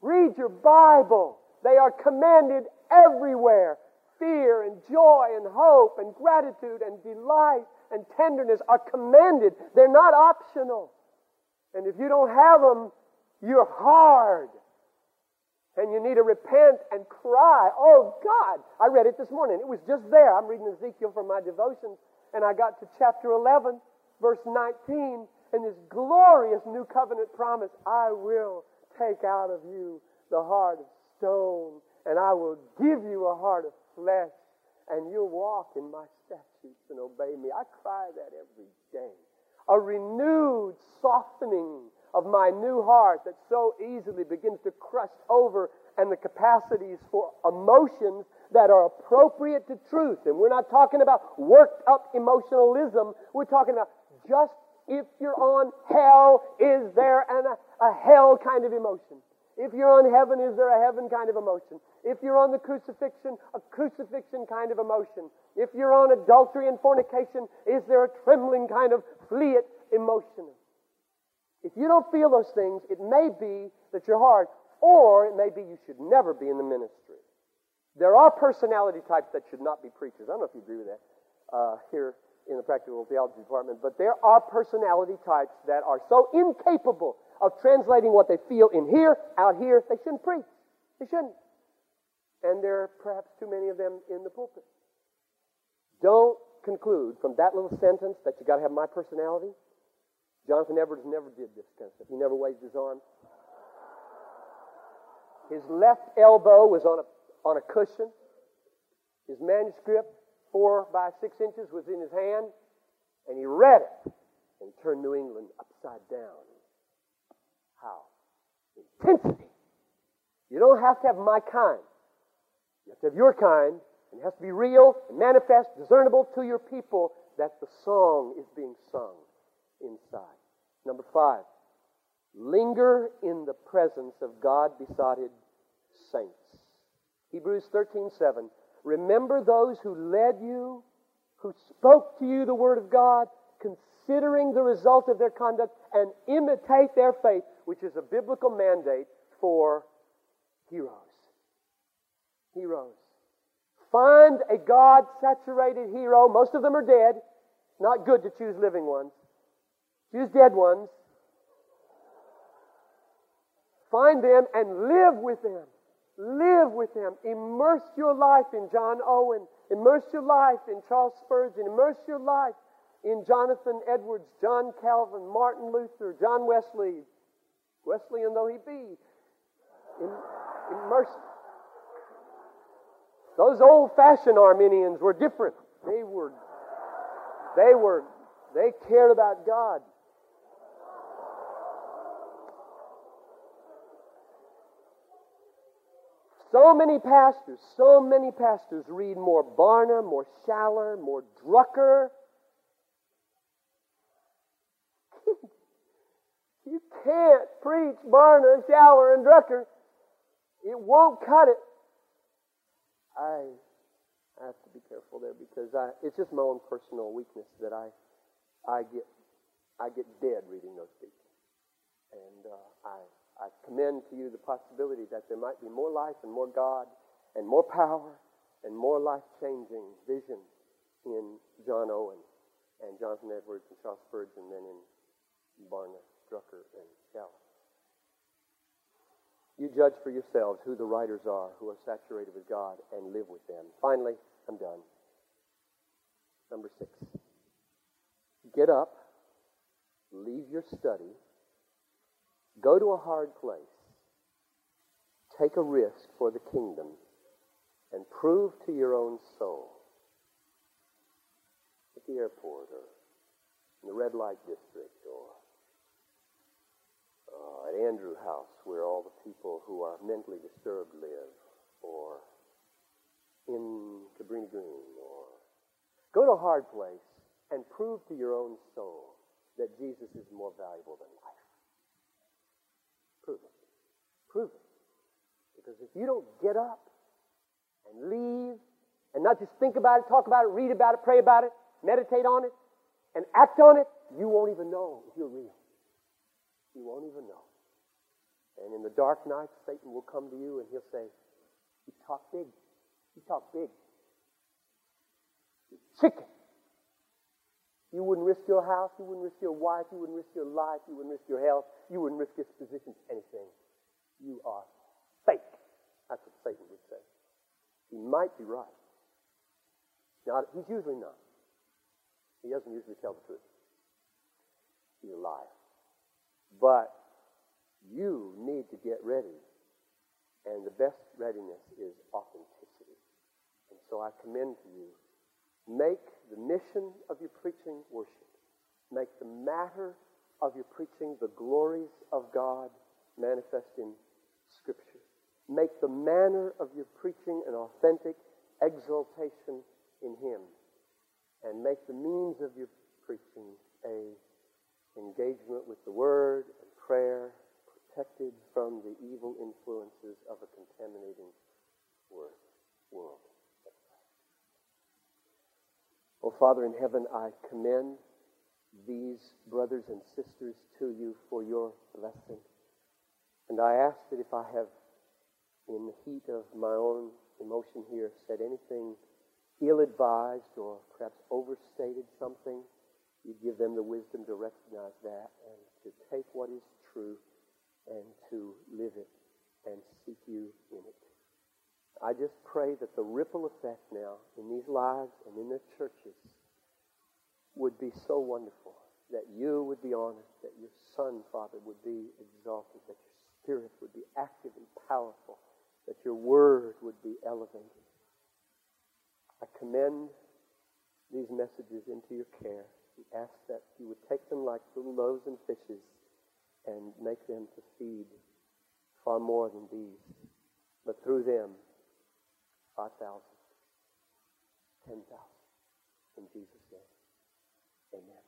Read 0.00 0.38
your 0.38 0.48
Bible. 0.48 1.38
They 1.64 1.76
are 1.76 1.90
commanded 1.90 2.64
everywhere. 2.90 3.76
Fear 4.18 4.62
and 4.64 4.80
joy 4.90 5.26
and 5.36 5.46
hope 5.50 5.98
and 5.98 6.14
gratitude 6.14 6.82
and 6.82 7.02
delight 7.02 7.64
and 7.90 8.04
tenderness 8.16 8.60
are 8.68 8.78
commanded. 8.78 9.52
They're 9.74 9.92
not 9.92 10.14
optional. 10.14 10.92
And 11.74 11.86
if 11.86 11.94
you 11.98 12.08
don't 12.08 12.30
have 12.30 12.60
them, 12.60 12.90
you're 13.42 13.68
hard. 13.70 14.48
And 15.78 15.94
you 15.94 16.02
need 16.02 16.18
to 16.18 16.26
repent 16.26 16.82
and 16.90 17.06
cry. 17.06 17.70
Oh 17.78 18.18
God, 18.18 18.58
I 18.82 18.90
read 18.90 19.06
it 19.06 19.14
this 19.16 19.30
morning. 19.30 19.62
It 19.62 19.68
was 19.68 19.78
just 19.86 20.02
there. 20.10 20.34
I'm 20.34 20.50
reading 20.50 20.66
Ezekiel 20.66 21.14
from 21.14 21.30
my 21.30 21.38
devotions, 21.38 22.02
and 22.34 22.42
I 22.42 22.52
got 22.52 22.82
to 22.82 22.86
chapter 22.98 23.30
11, 23.30 23.78
verse 24.20 24.42
19, 24.42 25.22
and 25.54 25.64
this 25.64 25.78
glorious 25.88 26.60
new 26.66 26.84
covenant 26.92 27.30
promise 27.32 27.70
I 27.86 28.10
will 28.10 28.66
take 28.98 29.22
out 29.22 29.54
of 29.54 29.62
you 29.70 30.02
the 30.34 30.42
heart 30.42 30.82
of 30.82 30.86
stone, 31.16 31.78
and 32.04 32.18
I 32.18 32.34
will 32.34 32.58
give 32.76 33.06
you 33.06 33.30
a 33.30 33.38
heart 33.38 33.64
of 33.64 33.72
flesh, 33.94 34.34
and 34.90 35.10
you'll 35.12 35.30
walk 35.30 35.78
in 35.78 35.90
my 35.94 36.04
statutes 36.26 36.90
and 36.90 36.98
obey 36.98 37.38
me. 37.38 37.54
I 37.54 37.62
cry 37.82 38.10
that 38.18 38.34
every 38.34 38.66
day. 38.92 39.14
A 39.68 39.78
renewed 39.78 40.74
softening 41.00 41.86
of 42.14 42.26
my 42.26 42.50
new 42.50 42.82
heart 42.82 43.20
that 43.24 43.34
so 43.48 43.74
easily 43.80 44.24
begins 44.24 44.58
to 44.64 44.70
crust 44.70 45.16
over 45.28 45.70
and 45.98 46.10
the 46.10 46.16
capacities 46.16 46.98
for 47.10 47.30
emotions 47.44 48.24
that 48.52 48.70
are 48.70 48.86
appropriate 48.86 49.66
to 49.66 49.78
truth. 49.90 50.18
And 50.26 50.36
we're 50.36 50.48
not 50.48 50.70
talking 50.70 51.02
about 51.02 51.38
worked 51.38 51.82
up 51.88 52.10
emotionalism. 52.14 53.12
We're 53.34 53.50
talking 53.50 53.74
about 53.74 53.90
just 54.28 54.52
if 54.88 55.04
you're 55.20 55.36
on 55.36 55.70
hell, 55.88 56.56
is 56.58 56.94
there 56.96 57.26
an, 57.28 57.44
a 57.44 57.92
hell 57.92 58.38
kind 58.40 58.64
of 58.64 58.72
emotion? 58.72 59.20
If 59.58 59.74
you're 59.74 59.90
on 59.90 60.06
heaven, 60.06 60.38
is 60.38 60.56
there 60.56 60.70
a 60.70 60.80
heaven 60.80 61.10
kind 61.10 61.28
of 61.28 61.36
emotion? 61.36 61.82
If 62.04 62.18
you're 62.22 62.38
on 62.38 62.52
the 62.52 62.62
crucifixion, 62.62 63.36
a 63.52 63.60
crucifixion 63.74 64.46
kind 64.48 64.70
of 64.70 64.78
emotion. 64.78 65.28
If 65.56 65.70
you're 65.74 65.92
on 65.92 66.14
adultery 66.14 66.68
and 66.68 66.78
fornication, 66.80 67.50
is 67.66 67.82
there 67.90 68.04
a 68.04 68.10
trembling 68.24 68.68
kind 68.70 68.94
of 68.94 69.02
flee 69.28 69.58
it 69.58 69.66
emotion? 69.92 70.46
If 71.62 71.72
you 71.76 71.88
don't 71.88 72.06
feel 72.12 72.30
those 72.30 72.50
things, 72.54 72.82
it 72.90 72.98
may 73.02 73.28
be 73.34 73.68
that 73.92 74.06
you're 74.06 74.18
hard, 74.18 74.46
or 74.80 75.26
it 75.26 75.34
may 75.34 75.50
be 75.50 75.66
you 75.66 75.78
should 75.86 75.98
never 75.98 76.32
be 76.32 76.48
in 76.48 76.56
the 76.56 76.64
ministry. 76.64 77.18
There 77.98 78.14
are 78.14 78.30
personality 78.30 79.00
types 79.08 79.26
that 79.34 79.42
should 79.50 79.60
not 79.60 79.82
be 79.82 79.88
preachers. 79.90 80.30
I 80.30 80.38
don't 80.38 80.40
know 80.40 80.46
if 80.46 80.54
you 80.54 80.62
agree 80.62 80.78
with 80.78 80.86
that 80.86 81.02
uh, 81.50 81.76
here 81.90 82.14
in 82.48 82.56
the 82.56 82.62
practical 82.62 83.04
theology 83.04 83.42
department, 83.42 83.80
but 83.82 83.98
there 83.98 84.14
are 84.24 84.40
personality 84.40 85.18
types 85.26 85.52
that 85.66 85.82
are 85.84 86.00
so 86.08 86.30
incapable 86.32 87.16
of 87.42 87.52
translating 87.60 88.14
what 88.14 88.28
they 88.28 88.38
feel 88.48 88.70
in 88.72 88.86
here, 88.88 89.18
out 89.36 89.58
here, 89.58 89.82
they 89.90 89.96
shouldn't 90.02 90.22
preach. 90.22 90.46
They 90.98 91.06
shouldn't. 91.06 91.36
And 92.42 92.62
there 92.62 92.86
are 92.86 92.90
perhaps 93.02 93.28
too 93.38 93.50
many 93.50 93.68
of 93.68 93.76
them 93.76 94.00
in 94.10 94.22
the 94.22 94.30
pulpit. 94.30 94.62
Don't 96.02 96.38
conclude 96.64 97.16
from 97.20 97.34
that 97.38 97.54
little 97.54 97.74
sentence 97.80 98.16
that 98.24 98.34
you 98.38 98.46
got 98.46 98.56
to 98.56 98.62
have 98.62 98.70
my 98.70 98.86
personality. 98.86 99.50
Jonathan 100.48 100.80
Edwards 100.80 101.04
never 101.04 101.28
did 101.36 101.52
this 101.52 101.68
kind 101.76 101.92
of 101.92 101.94
stuff. 102.00 102.08
He 102.08 102.16
never 102.16 102.34
waved 102.34 102.64
his 102.64 102.72
arm. 102.74 103.04
His 105.52 105.60
left 105.68 106.08
elbow 106.16 106.64
was 106.64 106.88
on 106.88 107.04
a, 107.04 107.06
on 107.44 107.60
a 107.60 107.64
cushion. 107.68 108.08
His 109.28 109.36
manuscript, 109.44 110.08
four 110.50 110.88
by 110.90 111.10
six 111.20 111.36
inches, 111.40 111.68
was 111.70 111.84
in 111.86 112.00
his 112.00 112.10
hand. 112.10 112.48
And 113.28 113.36
he 113.36 113.44
read 113.44 113.84
it 113.84 114.12
and 114.64 114.72
turned 114.82 115.02
New 115.02 115.14
England 115.14 115.48
upside 115.60 116.00
down. 116.08 116.40
How? 117.76 118.08
Intensity. 118.80 119.52
You 120.50 120.58
don't 120.58 120.80
have 120.80 121.00
to 121.02 121.08
have 121.08 121.16
my 121.16 121.40
kind. 121.44 121.84
You 122.88 122.96
have 122.96 123.00
to 123.00 123.06
have 123.12 123.16
your 123.16 123.36
kind. 123.36 123.76
And 124.12 124.20
it 124.20 124.24
has 124.24 124.32
to 124.40 124.42
be 124.42 124.50
real 124.50 124.96
and 125.10 125.18
manifest, 125.18 125.68
discernible 125.76 126.26
to 126.34 126.42
your 126.42 126.58
people 126.58 127.12
that 127.36 127.60
the 127.60 127.68
song 127.84 128.32
is 128.40 128.46
being 128.56 128.72
sung 128.90 129.27
inside. 129.80 130.38
Number 130.86 131.04
five, 131.12 131.44
linger 132.34 133.10
in 133.22 133.44
the 133.46 133.54
presence 133.54 134.14
of 134.22 134.30
God 134.40 134.70
besotted 134.78 135.30
saints. 136.12 136.32
Hebrews 137.30 137.64
13 137.72 138.10
7. 138.18 138.50
Remember 138.84 139.44
those 139.44 139.76
who 139.82 139.94
led 139.94 140.40
you, 140.40 140.82
who 141.36 141.52
spoke 141.68 142.18
to 142.18 142.24
you 142.24 142.46
the 142.46 142.54
word 142.54 142.78
of 142.78 142.90
God, 142.90 143.26
considering 143.60 144.52
the 144.52 144.62
result 144.62 145.08
of 145.08 145.18
their 145.18 145.30
conduct, 145.30 145.72
and 145.92 146.10
imitate 146.26 146.94
their 146.96 147.12
faith, 147.22 147.42
which 147.66 147.82
is 147.82 147.92
a 147.96 148.02
biblical 148.02 148.50
mandate 148.50 149.06
for 149.40 149.84
heroes. 150.70 150.92
Heroes. 152.54 152.96
Find 153.92 154.40
a 154.52 154.58
God 154.58 155.04
saturated 155.20 155.90
hero. 155.92 156.28
Most 156.28 156.54
of 156.54 156.62
them 156.62 156.74
are 156.76 156.84
dead. 156.84 157.20
Not 157.80 158.04
good 158.04 158.22
to 158.22 158.30
choose 158.36 158.56
living 158.60 158.84
ones. 158.84 159.12
Choose 160.12 160.30
dead 160.30 160.52
ones. 160.52 160.88
Find 163.90 164.22
them 164.22 164.46
and 164.54 164.88
live 164.88 165.16
with 165.16 165.42
them. 165.42 165.64
Live 166.18 166.72
with 166.72 166.92
them. 166.94 167.14
Immerse 167.24 167.82
your 167.96 168.14
life 168.14 168.46
in 168.52 168.68
John 168.72 168.98
Owen. 169.06 169.46
Immerse 169.70 170.04
your 170.12 170.22
life 170.22 170.58
in 170.68 170.82
Charles 170.88 171.12
Spurgeon. 171.24 171.66
Immerse 171.66 171.96
your 172.06 172.18
life 172.18 172.54
in 173.04 173.24
Jonathan 173.26 173.80
Edwards, 173.92 174.24
John 174.40 174.72
Calvin, 174.80 175.26
Martin 175.32 175.70
Luther, 175.72 176.16
John 176.20 176.46
Wesley, 176.46 177.04
Wesleyan 177.84 178.34
though 178.34 178.48
he 178.48 178.58
be. 178.66 178.96
Immerse. 180.72 181.08
Those 183.36 183.60
old-fashioned 183.60 184.36
Arminians 184.36 185.00
were 185.00 185.12
different. 185.12 185.54
They 185.86 186.02
were, 186.02 186.32
they 187.56 187.74
were, 187.74 188.02
they 188.54 188.72
cared 188.88 189.12
about 189.12 189.46
God. 189.46 189.80
So 196.50 196.74
many 196.74 196.98
pastors, 196.98 197.58
so 197.76 198.00
many 198.00 198.30
pastors 198.32 198.84
read 198.88 199.16
more 199.16 199.44
Barna, 199.44 200.02
more 200.02 200.26
Schaller, 200.46 200.98
more 200.98 201.22
Drucker. 201.44 202.08
you 206.66 206.80
can't 207.04 207.48
preach 207.60 207.96
Barna, 208.06 208.62
Schaller, 208.68 209.14
and 209.14 209.26
Drucker. 209.26 209.64
It 210.64 210.78
won't 210.78 211.20
cut 211.20 211.48
it. 211.48 211.58
I 213.18 213.44
have 214.40 214.54
to 214.64 214.70
be 214.72 214.80
careful 214.88 215.20
there 215.20 215.34
because 215.34 215.74
I, 215.74 215.90
it's 216.02 216.16
just 216.16 216.32
my 216.32 216.42
own 216.42 216.60
personal 216.70 217.12
weakness 217.12 217.46
that 217.60 217.72
I, 217.72 217.88
I 218.66 218.82
get, 218.84 219.04
I 219.80 219.90
get 219.90 220.06
dead 220.22 220.46
reading 220.48 220.76
those 220.76 220.94
people, 221.00 221.28
and 222.14 222.46
uh, 222.46 222.88
I 222.88 222.98
I 223.38 223.48
commend 223.64 224.02
to 224.10 224.16
you 224.16 224.30
the 224.30 224.42
possibility 224.42 225.06
that 225.10 225.28
there 225.28 225.38
might 225.38 225.60
be 225.60 225.68
more 225.68 225.90
life 225.90 226.18
and 226.22 226.32
more 226.32 226.48
God 226.48 226.86
and 227.36 227.46
more 227.46 227.62
power 227.62 228.18
and 228.64 228.76
more 228.76 228.98
life 228.98 229.22
changing 229.40 229.94
vision 230.06 230.42
in 231.06 231.38
John 231.64 231.90
Owen 231.90 232.18
and 232.82 232.98
Jonathan 232.98 233.30
Edwards 233.30 233.64
and 233.70 233.78
Charles 233.82 233.98
Spurgeon 234.08 234.50
than 234.50 234.64
in 234.66 234.78
Barna, 235.70 236.02
Drucker, 236.30 236.66
and 236.74 236.88
Schaller. 237.14 237.42
You 239.58 239.70
judge 239.74 239.94
for 240.02 240.10
yourselves 240.10 240.60
who 240.64 240.76
the 240.76 240.84
writers 240.84 241.22
are 241.28 241.50
who 241.58 241.68
are 241.70 241.78
saturated 241.84 242.34
with 242.34 242.48
God 242.48 242.78
and 242.94 243.12
live 243.12 243.26
with 243.28 243.44
them. 243.48 243.66
Finally, 243.82 244.14
I'm 244.48 244.56
done. 244.56 244.78
Number 246.50 246.70
six. 246.78 246.90
Get 248.54 248.70
up, 248.70 248.94
leave 250.12 250.44
your 250.50 250.64
study, 250.78 251.10
Go 252.62 252.78
to 252.78 252.92
a 252.92 252.96
hard 252.96 253.30
place. 253.40 253.60
Take 255.40 255.56
a 255.56 255.62
risk 255.62 256.10
for 256.18 256.30
the 256.30 256.40
kingdom 256.50 256.88
and 257.92 258.04
prove 258.10 258.52
to 258.66 258.72
your 258.72 258.94
own 258.94 259.18
soul 259.38 259.78
at 261.96 262.02
the 262.06 262.18
airport 262.18 262.68
or 262.72 262.84
in 263.82 263.88
the 263.88 263.94
red 263.94 264.14
light 264.14 264.38
district 264.46 264.98
or 265.06 265.38
uh, 267.30 267.68
at 267.68 267.74
Andrew 267.86 268.14
House 268.24 268.50
where 268.64 268.82
all 268.82 269.04
the 269.06 269.30
people 269.30 269.62
who 269.66 269.82
are 269.82 269.96
mentally 270.04 270.38
disturbed 270.42 270.92
live 270.94 271.32
or 271.82 272.18
in 273.46 274.02
Cabrini 274.18 274.50
Green 274.50 274.82
or 274.98 275.24
go 276.12 276.26
to 276.26 276.32
a 276.32 276.36
hard 276.36 276.64
place 276.74 277.06
and 277.50 277.62
prove 277.70 278.00
to 278.08 278.14
your 278.14 278.34
own 278.34 278.56
soul 278.74 279.14
that 279.56 279.70
Jesus 279.78 280.10
is 280.14 280.26
more 280.34 280.52
valuable 280.58 280.98
than 280.98 281.08
life. 281.22 281.37
Prove 284.30 284.50
it. 284.52 284.64
Because 285.56 285.76
if 285.80 285.90
you 285.94 286.06
don't 286.06 286.24
get 286.42 286.56
up 286.56 286.80
and 287.90 288.10
leave 288.10 288.56
and 289.14 289.24
not 289.24 289.38
just 289.38 289.52
think 289.60 289.76
about 289.76 290.00
it, 290.00 290.04
talk 290.08 290.26
about 290.26 290.44
it, 290.44 290.50
read 290.50 290.70
about 290.70 290.94
it, 290.94 291.00
pray 291.02 291.18
about 291.18 291.44
it, 291.44 291.50
meditate 291.84 292.24
on 292.24 292.44
it, 292.44 292.52
and 293.14 293.24
act 293.34 293.58
on 293.60 293.78
it, 293.78 293.86
you 294.16 294.28
won't 294.28 294.52
even 294.52 294.70
know 294.70 295.02
if 295.08 295.16
you're 295.16 295.28
real. 295.28 295.54
You 296.74 296.84
won't 296.84 297.04
even 297.04 297.26
know. 297.26 297.44
And 298.64 298.74
in 298.74 298.82
the 298.82 298.90
dark 298.90 299.26
night, 299.26 299.48
Satan 299.66 299.92
will 299.92 300.06
come 300.06 300.30
to 300.30 300.36
you 300.36 300.60
and 300.60 300.66
he'll 300.70 300.86
say, 300.92 301.06
You 301.86 301.92
talk 302.06 302.22
big. 302.32 302.46
You 303.16 303.22
talk 303.26 303.52
big. 303.52 303.68
You 305.70 305.78
chicken. 306.00 306.24
You 307.92 308.04
wouldn't 308.04 308.26
risk 308.26 308.40
your 308.46 308.64
house. 308.64 308.90
You 308.98 309.04
wouldn't 309.04 309.24
risk 309.24 309.36
your 309.40 309.52
wife. 309.52 309.86
You 309.92 309.98
wouldn't 309.98 310.16
risk 310.16 310.28
your 310.34 310.46
life. 310.46 310.80
You 310.88 310.96
wouldn't 310.96 311.12
risk 311.12 311.24
your 311.28 311.44
health. 311.44 311.64
You 311.90 312.00
wouldn't 312.00 312.20
risk 312.20 312.32
this 312.36 312.50
position. 312.58 312.92
Anything. 313.10 313.48
You 314.24 314.40
are 314.44 314.64
fake. 315.26 315.44
That's 316.10 316.22
what 316.24 316.36
Satan 316.44 316.64
would 316.70 316.84
say. 316.90 317.02
He 317.90 317.98
might 317.98 318.36
be 318.38 318.44
right. 318.44 318.66
He's 320.54 320.68
usually 320.68 320.96
not. 320.96 321.16
He 322.42 322.50
doesn't 322.50 322.72
usually 322.72 322.96
tell 323.00 323.14
the 323.14 323.24
truth. 323.26 323.44
He's 325.00 325.12
a 325.12 325.16
liar. 325.16 325.48
But 326.60 326.92
you 327.88 328.34
need 328.36 328.68
to 328.70 328.76
get 328.84 328.98
ready. 329.02 329.40
And 330.44 330.66
the 330.66 330.74
best 330.76 331.00
readiness 331.16 331.60
is 331.80 331.96
authenticity. 332.12 332.96
And 333.70 333.78
so 333.88 334.00
I 334.00 334.10
commend 334.22 334.56
to 334.64 334.68
you 334.68 334.92
Make 335.68 336.00
the 336.30 336.40
mission 336.40 336.96
of 337.10 337.20
your 337.20 337.28
preaching 337.42 337.84
worship. 337.92 338.32
Make 338.90 339.08
the 339.20 339.28
matter 339.28 339.92
of 340.40 340.56
your 340.56 340.64
preaching 340.64 341.16
the 341.20 341.28
glories 341.36 341.92
of 342.10 342.24
God 342.32 342.70
manifest 343.20 343.68
in 343.76 343.92
Scripture. 344.56 345.02
Make 345.48 345.80
the 345.80 345.88
manner 345.88 346.52
of 346.60 346.68
your 346.76 346.86
preaching 347.00 347.42
an 347.48 347.54
authentic 347.54 348.16
exaltation 348.62 349.64
in 350.02 350.16
Him. 350.20 350.40
And 351.44 351.62
make 351.62 351.86
the 351.86 351.94
means 351.94 352.40
of 352.42 352.50
your 352.56 352.68
preaching 353.06 353.56
a 353.84 354.12
engagement 354.98 355.66
with 355.66 355.78
the 355.84 355.92
Word 355.92 356.44
and 356.60 356.68
prayer, 356.74 357.30
protected 357.94 358.32
from 358.52 358.82
the 358.82 358.94
evil 359.06 359.34
influences 359.40 360.18
of 360.30 360.38
a 360.42 360.48
contaminating 360.56 361.30
world. 362.10 363.18
Oh, 366.22 366.34
Father 366.38 366.64
in 366.64 366.74
heaven, 366.80 367.06
I 367.14 367.30
commend 367.48 367.96
these 368.86 369.18
brothers 369.48 369.84
and 369.88 370.00
sisters 370.14 370.54
to 370.78 370.86
you 370.98 371.14
for 371.30 371.42
your 371.42 371.72
blessing. 371.96 372.40
And 373.48 373.60
I 373.60 373.74
ask 373.74 373.96
that 374.10 374.20
if 374.20 374.32
I 374.32 374.44
have, 374.54 374.68
in 375.68 375.86
the 375.86 375.96
heat 376.04 376.24
of 376.28 376.44
my 376.56 376.72
own 376.72 377.10
emotion 377.40 377.84
here, 377.90 378.10
said 378.26 378.38
anything 378.40 378.94
ill 379.60 379.80
advised 379.80 380.56
or 380.56 380.78
perhaps 380.96 381.16
overstated 381.30 382.04
something, 382.18 382.60
you 383.24 383.34
give 383.42 383.58
them 383.58 383.74
the 383.74 383.82
wisdom 383.82 384.24
to 384.26 384.34
recognize 384.34 384.94
that 385.02 385.28
and 385.48 385.58
to 385.82 385.90
take 386.10 386.24
what 386.32 386.48
is 386.50 386.62
true 386.92 387.16
and 387.88 388.04
to 388.30 388.54
live 388.72 388.92
it 388.96 389.08
and 389.66 389.80
seek 390.04 390.18
you 390.26 390.48
in 390.70 390.78
it. 390.78 390.96
I 392.02 392.12
just 392.12 392.34
pray 392.44 392.76
that 392.80 392.94
the 392.94 393.02
ripple 393.02 393.50
effect 393.50 393.82
now 393.92 394.22
in 394.38 394.48
these 394.48 394.68
lives 394.68 395.12
and 395.26 395.36
in 395.36 395.48
their 395.48 395.64
churches 395.76 396.14
would 397.56 397.78
be 397.78 397.90
so 398.06 398.20
wonderful. 398.20 398.74
That 399.10 399.24
you 399.34 399.64
would 399.64 399.82
be 399.82 399.94
honored, 399.94 400.28
that 400.42 400.52
your 400.60 400.68
Son, 400.94 401.24
Father, 401.32 401.56
would 401.64 401.82
be 401.82 402.12
exalted, 402.20 402.80
that 402.86 403.00
your 403.00 403.17
Spirit 403.48 403.72
would 403.80 403.94
be 403.94 404.04
active 404.20 404.52
and 404.60 404.66
powerful, 404.86 405.40
that 405.86 405.96
your 406.04 406.14
Word 406.14 406.74
would 406.82 407.00
be 407.02 407.14
elevated. 407.26 407.80
I 409.40 409.46
commend 409.58 410.10
these 411.10 411.28
messages 411.30 411.88
into 411.88 412.12
your 412.12 412.28
care 412.42 412.68
and 412.98 413.06
ask 413.16 413.32
that 413.48 413.62
you 413.80 413.88
would 413.88 414.04
take 414.06 414.20
them 414.28 414.44
like 414.44 414.60
little 414.76 414.94
loaves 414.94 415.22
and 415.26 415.38
fishes 415.46 415.80
and 416.66 416.92
make 417.02 417.26
them 417.26 417.48
to 417.56 417.62
feed 417.78 418.04
far 419.02 419.18
more 419.18 419.48
than 419.48 419.64
these. 419.72 420.04
But 420.84 421.02
through 421.02 421.22
them, 421.22 421.56
5,000, 422.76 423.00
10,000. 424.84 425.08
In 426.18 426.24
Jesus' 426.34 426.68
name, 426.70 426.92
amen. 427.94 428.27